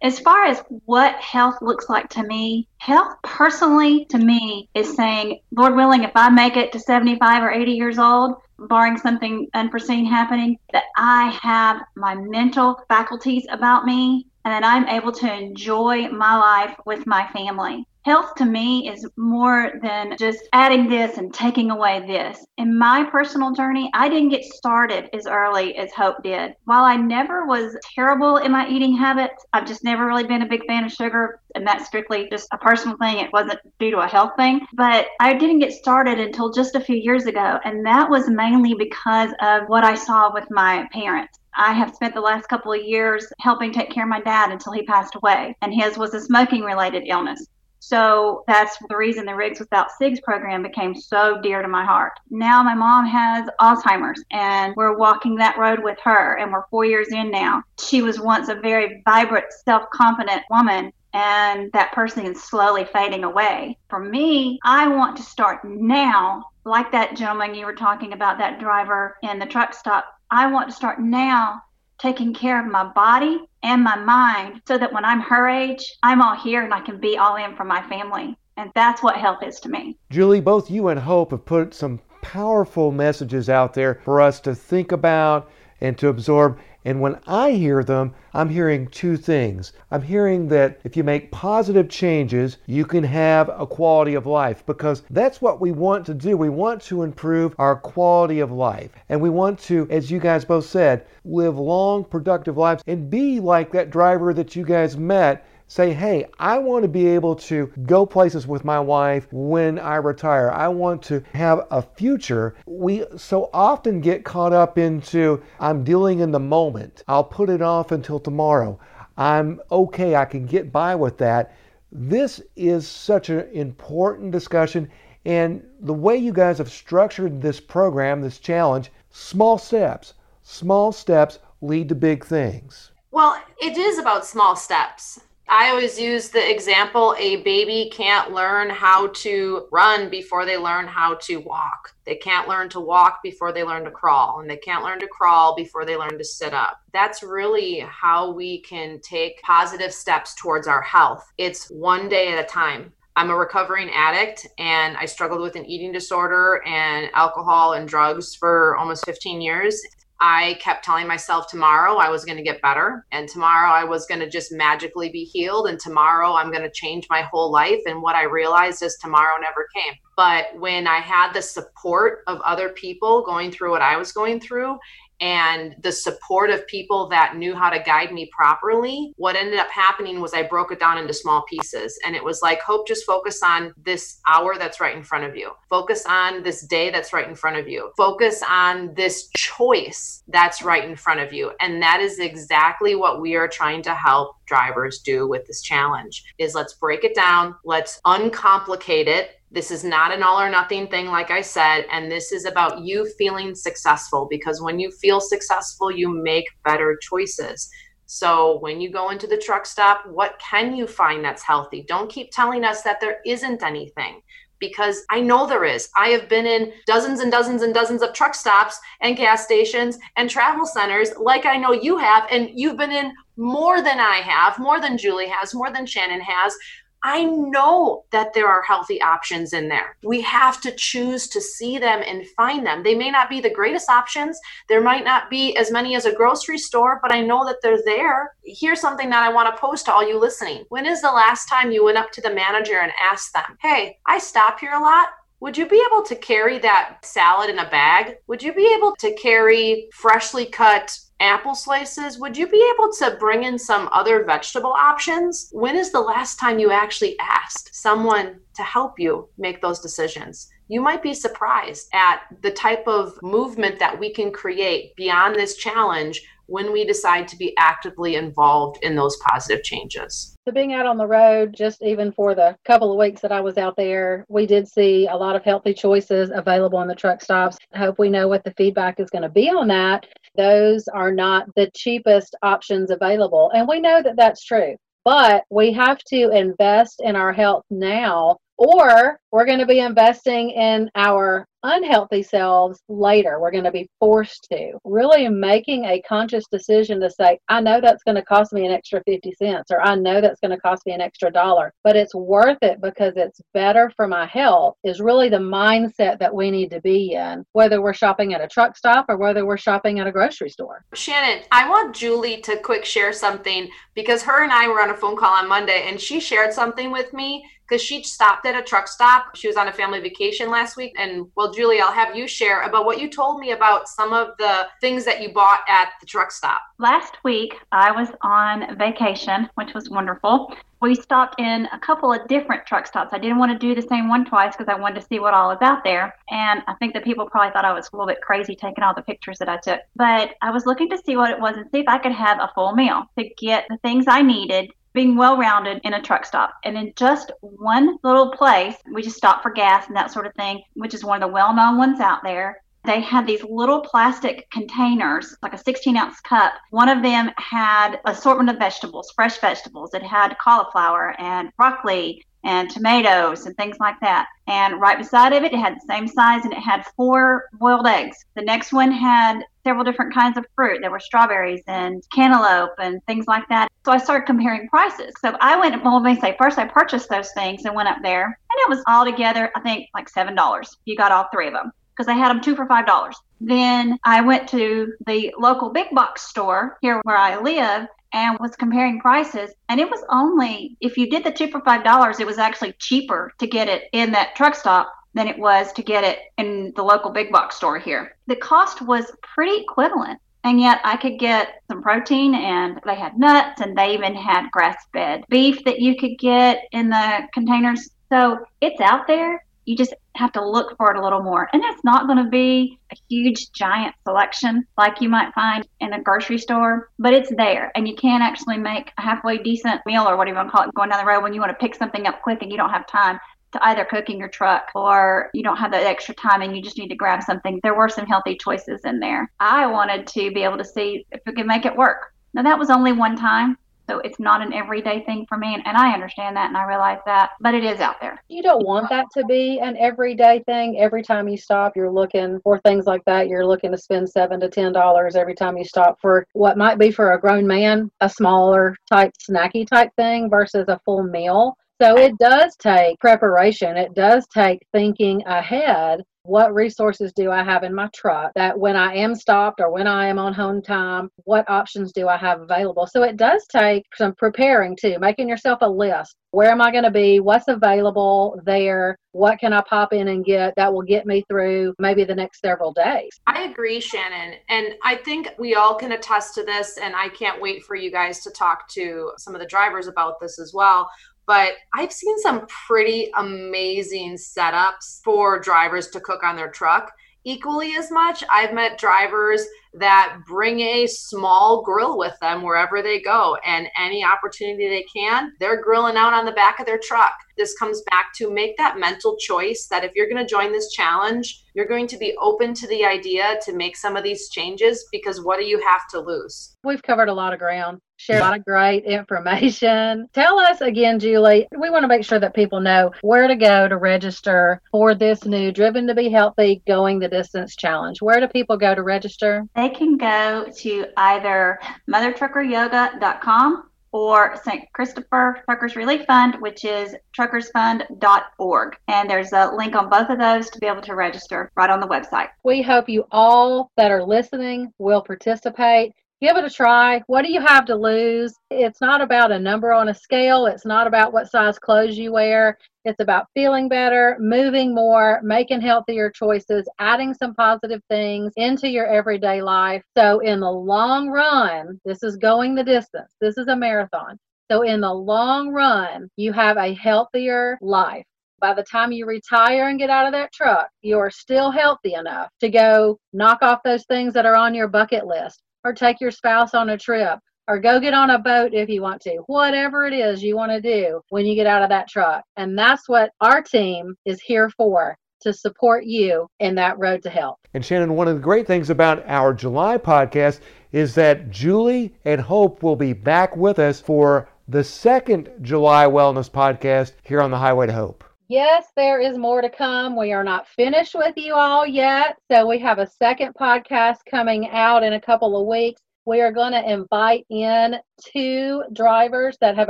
[0.02, 5.40] as far as what health looks like to me, health personally to me is saying,
[5.52, 10.06] Lord willing, if I make it to 75 or 80 years old, barring something unforeseen
[10.06, 16.10] happening, that I have my mental faculties about me and that I'm able to enjoy
[16.10, 17.88] my life with my family.
[18.06, 22.46] Health to me is more than just adding this and taking away this.
[22.58, 26.54] In my personal journey, I didn't get started as early as Hope did.
[26.66, 30.50] While I never was terrible in my eating habits, I've just never really been a
[30.50, 31.40] big fan of sugar.
[31.56, 33.20] And that's strictly just a personal thing.
[33.20, 34.68] It wasn't due to a health thing.
[34.74, 37.60] But I didn't get started until just a few years ago.
[37.64, 41.40] And that was mainly because of what I saw with my parents.
[41.56, 44.74] I have spent the last couple of years helping take care of my dad until
[44.74, 47.46] he passed away, and his was a smoking related illness.
[47.86, 52.14] So that's the reason the Rigs Without Cigs program became so dear to my heart.
[52.30, 56.86] Now my mom has Alzheimer's and we're walking that road with her and we're four
[56.86, 57.62] years in now.
[57.78, 63.26] She was once a very vibrant, self confident woman and that person is slowly fading
[63.26, 63.78] away.
[63.90, 68.62] For me, I want to start now, like that gentleman you were talking about, that
[68.62, 70.06] driver in the truck stop.
[70.32, 71.62] I want to start now
[72.04, 76.22] taking care of my body and my mind so that when I'm her age, I'm
[76.22, 78.38] all here and I can be all in for my family.
[78.58, 79.98] And that's what health is to me.
[80.10, 84.54] Julie, both you and Hope have put some powerful messages out there for us to
[84.54, 85.50] think about
[85.80, 86.60] and to absorb.
[86.86, 89.74] And when I hear them, I'm hearing two things.
[89.92, 94.66] I'm hearing that if you make positive changes, you can have a quality of life
[94.66, 96.36] because that's what we want to do.
[96.36, 98.92] We want to improve our quality of life.
[99.10, 103.40] And we want to, as you guys both said, live long, productive lives and be
[103.40, 107.66] like that driver that you guys met say, hey, I want to be able to
[107.88, 110.52] go places with my wife when I retire.
[110.52, 112.56] I want to have a future.
[112.68, 117.02] We so often get caught up into, I'm dealing in the moment.
[117.08, 118.80] I'll put it off until tomorrow.
[119.18, 121.56] I'm okay, I can get by with that.
[121.92, 124.88] This is such an important discussion.
[125.26, 130.14] And the way you guys have structured this program, this challenge, small steps,
[130.44, 132.92] small steps lead to big things.
[133.10, 135.20] Well, it is about small steps.
[135.56, 140.88] I always use the example a baby can't learn how to run before they learn
[140.88, 141.94] how to walk.
[142.06, 145.08] They can't learn to walk before they learn to crawl, and they can't learn to
[145.08, 146.82] crawl before they learn to sit up.
[146.92, 151.32] That's really how we can take positive steps towards our health.
[151.38, 152.92] It's one day at a time.
[153.16, 158.34] I'm a recovering addict and I struggled with an eating disorder and alcohol and drugs
[158.34, 159.80] for almost 15 years.
[160.26, 164.06] I kept telling myself tomorrow I was going to get better and tomorrow I was
[164.06, 167.82] going to just magically be healed and tomorrow I'm going to change my whole life.
[167.88, 169.96] And what I realized is tomorrow never came.
[170.16, 174.40] But when I had the support of other people going through what I was going
[174.40, 174.80] through
[175.20, 179.70] and the support of people that knew how to guide me properly, what ended up
[179.70, 182.00] happening was I broke it down into small pieces.
[182.06, 185.36] And it was like, Hope, just focus on this hour that's right in front of
[185.36, 185.52] you.
[185.70, 187.92] Focus on this day that's right in front of you.
[187.98, 191.52] Focus on this choice that's right in front of you.
[191.60, 196.24] And that is exactly what we are trying to help drivers do with this challenge
[196.38, 200.88] is let's break it down let's uncomplicate it this is not an all or nothing
[200.88, 201.86] thing, like I said.
[201.92, 206.98] And this is about you feeling successful because when you feel successful, you make better
[207.02, 207.70] choices.
[208.08, 211.86] So when you go into the truck stop, what can you find that's healthy?
[211.88, 214.22] Don't keep telling us that there isn't anything
[214.60, 215.90] because I know there is.
[215.98, 219.98] I have been in dozens and dozens and dozens of truck stops and gas stations
[220.16, 222.26] and travel centers, like I know you have.
[222.32, 226.22] And you've been in more than I have, more than Julie has, more than Shannon
[226.22, 226.56] has.
[227.04, 229.98] I know that there are healthy options in there.
[230.04, 232.82] We have to choose to see them and find them.
[232.82, 234.40] They may not be the greatest options.
[234.70, 237.84] There might not be as many as a grocery store, but I know that they're
[237.84, 238.36] there.
[238.46, 240.64] Here's something that I want to post to all you listening.
[240.70, 243.98] When is the last time you went up to the manager and asked them, Hey,
[244.06, 245.10] I stop here a lot.
[245.44, 248.16] Would you be able to carry that salad in a bag?
[248.28, 253.18] Would you be able to carry freshly cut apple slices, would you be able to
[253.20, 255.50] bring in some other vegetable options?
[255.52, 260.50] When is the last time you actually asked someone to help you make those decisions?
[260.68, 265.56] You might be surprised at the type of movement that we can create beyond this
[265.56, 270.36] challenge when we decide to be actively involved in those positive changes.
[270.46, 273.40] So, being out on the road, just even for the couple of weeks that I
[273.40, 277.22] was out there, we did see a lot of healthy choices available in the truck
[277.22, 277.58] stops.
[277.74, 280.06] I hope we know what the feedback is going to be on that
[280.36, 283.52] those are not the cheapest options available.
[283.54, 284.76] And we know that that's true.
[285.06, 290.52] But we have to invest in our health now, or We're going to be investing
[290.52, 293.40] in our unhealthy selves later.
[293.40, 294.74] We're going to be forced to.
[294.84, 298.72] Really making a conscious decision to say, I know that's going to cost me an
[298.72, 301.96] extra 50 cents, or I know that's going to cost me an extra dollar, but
[301.96, 306.52] it's worth it because it's better for my health, is really the mindset that we
[306.52, 310.00] need to be in, whether we're shopping at a truck stop or whether we're shopping
[310.00, 310.86] at a grocery store.
[310.94, 314.98] Shannon, I want Julie to quick share something because her and I were on a
[314.98, 318.62] phone call on Monday and she shared something with me because she stopped at a
[318.62, 319.23] truck stop.
[319.34, 320.94] She was on a family vacation last week.
[320.98, 324.30] And well, Julie, I'll have you share about what you told me about some of
[324.40, 326.62] the things that you bought at the truck stop.
[326.80, 330.56] Last week, I was on vacation, which was wonderful.
[330.82, 333.14] We stopped in a couple of different truck stops.
[333.14, 335.34] I didn't want to do the same one twice because I wanted to see what
[335.34, 336.14] all was out there.
[336.30, 338.94] And I think that people probably thought I was a little bit crazy taking all
[338.94, 339.80] the pictures that I took.
[339.96, 342.40] But I was looking to see what it was and see if I could have
[342.40, 346.26] a full meal to get the things I needed being well rounded in a truck
[346.26, 346.54] stop.
[346.64, 350.34] And in just one little place, we just stopped for gas and that sort of
[350.36, 352.62] thing, which is one of the well known ones out there.
[352.86, 356.54] They had these little plastic containers, like a 16 ounce cup.
[356.72, 359.94] One of them had assortment of vegetables, fresh vegetables.
[359.94, 364.28] It had cauliflower and broccoli and tomatoes and things like that.
[364.48, 367.88] And right beside of it, it had the same size and it had four boiled
[367.88, 368.26] eggs.
[368.36, 370.80] The next one had several different kinds of fruit.
[370.82, 373.70] There were strawberries and cantaloupe and things like that.
[373.86, 375.14] So I started comparing prices.
[375.22, 377.98] So I went, well, let me say, first I purchased those things and went up
[378.02, 380.68] there, and it was all together, I think, like $7.
[380.86, 383.14] You got all three of them because they had them two for $5.
[383.40, 388.56] Then I went to the local big box store here where I live and was
[388.56, 389.52] comparing prices.
[389.70, 393.34] And it was only, if you did the two for $5, it was actually cheaper
[393.40, 396.84] to get it in that truck stop than it was to get it in the
[396.84, 398.16] local big box store here.
[398.28, 400.20] The cost was pretty equivalent.
[400.46, 404.52] And yet I could get some protein and they had nuts and they even had
[404.52, 407.90] grass fed beef that you could get in the containers.
[408.12, 409.46] So it's out there.
[409.66, 411.50] You just have to look for it a little more.
[411.54, 415.94] And it's not going to be a huge, giant selection like you might find in
[415.94, 417.72] a grocery store, but it's there.
[417.76, 420.68] And you can actually make a halfway decent meal or whatever you want to call
[420.68, 422.58] it going down the road when you want to pick something up quick and you
[422.58, 423.20] don't have time
[423.54, 426.62] to either cook in your truck or you don't have that extra time and you
[426.62, 427.60] just need to grab something.
[427.64, 429.32] There were some healthy choices in there.
[429.40, 432.14] I wanted to be able to see if we could make it work.
[432.34, 433.58] Now, that was only one time.
[433.90, 435.54] So it's not an everyday thing for me.
[435.54, 438.24] And, and, I understand that and I realize that, but it is out there.
[438.30, 440.80] You don't want that to be an everyday thing.
[440.80, 443.28] Every time you stop, you're looking for things like that.
[443.28, 446.80] You're looking to spend seven to ten dollars every time you stop for what might
[446.80, 451.58] be for a grown man, a smaller type snacky type thing versus a full meal.
[451.82, 453.78] So it does take preparation.
[453.78, 456.02] It does take thinking ahead.
[456.26, 459.88] What resources do I have in my truck that when I am stopped or when
[459.88, 462.88] I am on home time, what options do I have available?
[462.88, 466.16] So it does take some preparing too, making yourself a list.
[466.32, 467.20] Where am I going to be?
[467.20, 468.98] What's available there?
[469.12, 472.40] What can I pop in and get that will get me through maybe the next
[472.40, 473.10] several days?
[473.28, 474.40] I agree, Shannon.
[474.48, 476.78] And I think we all can attest to this.
[476.78, 480.22] And I can't wait for you guys to talk to some of the drivers about
[480.22, 480.90] this as well
[481.26, 486.92] but I've seen some pretty amazing setups for drivers to cook on their truck.
[487.26, 489.46] Equally as much, I've met drivers
[489.76, 495.32] that bring a small grill with them wherever they go, and any opportunity they can,
[495.40, 497.14] they're grilling out on the back of their truck.
[497.38, 500.72] This comes back to make that mental choice that if you're going to join this
[500.74, 504.86] challenge, you're going to be open to the idea to make some of these changes
[504.92, 506.56] because what do you have to lose?
[506.64, 510.08] We've covered a lot of ground shared a lot of great information.
[510.14, 513.68] Tell us again, Julie, we want to make sure that people know where to go
[513.68, 518.02] to register for this new Driven to Be Healthy Going the Distance Challenge.
[518.02, 519.46] Where do people go to register?
[519.56, 524.66] They can go to either mothertruckeryoga.com or St.
[524.74, 528.76] Christopher Truckers Relief Fund, which is truckersfund.org.
[528.88, 531.80] And there's a link on both of those to be able to register right on
[531.80, 532.30] the website.
[532.44, 535.94] We hope you all that are listening will participate
[536.24, 537.04] give it a try.
[537.08, 538.34] What do you have to lose?
[538.50, 540.46] It's not about a number on a scale.
[540.46, 542.58] It's not about what size clothes you wear.
[542.86, 548.88] It's about feeling better, moving more, making healthier choices, adding some positive things into your
[548.88, 549.84] everyday life.
[549.98, 553.12] So, in the long run, this is going the distance.
[553.20, 554.18] This is a marathon.
[554.50, 558.06] So, in the long run, you have a healthier life.
[558.40, 561.96] By the time you retire and get out of that truck, you are still healthy
[561.96, 566.00] enough to go knock off those things that are on your bucket list or take
[566.02, 569.18] your spouse on a trip or go get on a boat if you want to.
[569.28, 572.24] Whatever it is you want to do when you get out of that truck.
[572.38, 577.10] And that's what our team is here for to support you in that road to
[577.10, 577.38] health.
[577.54, 580.40] And Shannon, one of the great things about our July podcast
[580.72, 586.30] is that Julie and Hope will be back with us for the second July Wellness
[586.30, 588.04] podcast here on the Highway to Hope.
[588.34, 589.96] Yes, there is more to come.
[589.96, 592.18] We are not finished with you all yet.
[592.32, 595.84] So we have a second podcast coming out in a couple of weeks.
[596.08, 599.70] We are going to invite in two drivers that have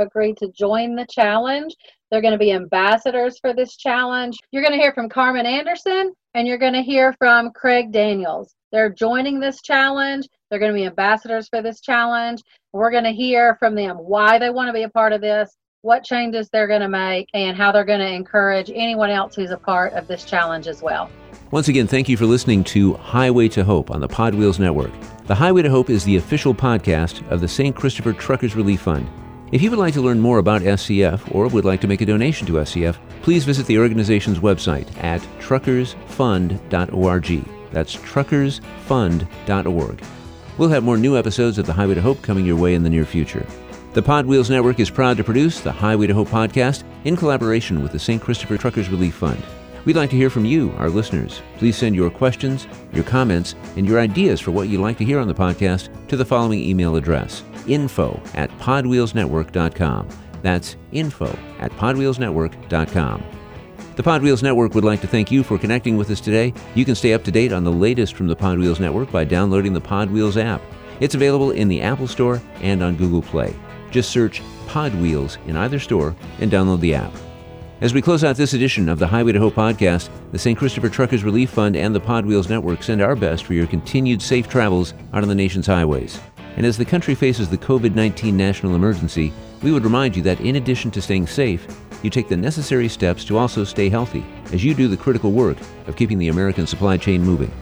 [0.00, 1.74] agreed to join the challenge.
[2.10, 4.38] They're going to be ambassadors for this challenge.
[4.50, 8.54] You're going to hear from Carmen Anderson and you're going to hear from Craig Daniels.
[8.72, 10.26] They're joining this challenge.
[10.48, 12.40] They're going to be ambassadors for this challenge.
[12.72, 15.54] We're going to hear from them why they want to be a part of this,
[15.84, 19.50] what changes they're going to make, and how they're going to encourage anyone else who's
[19.50, 21.10] a part of this challenge as well.
[21.50, 24.90] Once again, thank you for listening to Highway to Hope on the PodWheels Network.
[25.26, 27.76] The Highway to Hope is the official podcast of the St.
[27.76, 29.06] Christopher Truckers Relief Fund.
[29.52, 32.06] If you would like to learn more about SCF or would like to make a
[32.06, 37.44] donation to SCF, please visit the organization's website at truckersfund.org.
[37.72, 40.02] That's truckersfund.org.
[40.56, 42.90] We'll have more new episodes of The Highway to Hope coming your way in the
[42.90, 43.44] near future.
[43.94, 47.92] The PodWheels Network is proud to produce the Highway to Hope podcast in collaboration with
[47.92, 48.20] the St.
[48.20, 49.40] Christopher Truckers Relief Fund.
[49.84, 51.40] We'd like to hear from you, our listeners.
[51.58, 55.20] Please send your questions, your comments, and your ideas for what you'd like to hear
[55.20, 60.08] on the podcast to the following email address info at podwheelsnetwork.com.
[60.42, 63.24] That's info at podwheelsnetwork.com.
[63.94, 66.52] The PodWheels Network would like to thank you for connecting with us today.
[66.74, 69.72] You can stay up to date on the latest from the PodWheels Network by downloading
[69.72, 70.60] the Pod Wheels app.
[70.98, 73.54] It's available in the Apple Store and on Google Play.
[73.94, 77.12] Just search PodWheels in either store and download the app.
[77.80, 80.58] As we close out this edition of the Highway to Hope podcast, the St.
[80.58, 84.48] Christopher Truckers Relief Fund and the PodWheels Network send our best for your continued safe
[84.48, 86.18] travels out on the nation's highways.
[86.56, 89.32] And as the country faces the COVID 19 national emergency,
[89.62, 91.64] we would remind you that in addition to staying safe,
[92.02, 95.56] you take the necessary steps to also stay healthy as you do the critical work
[95.86, 97.52] of keeping the American supply chain moving.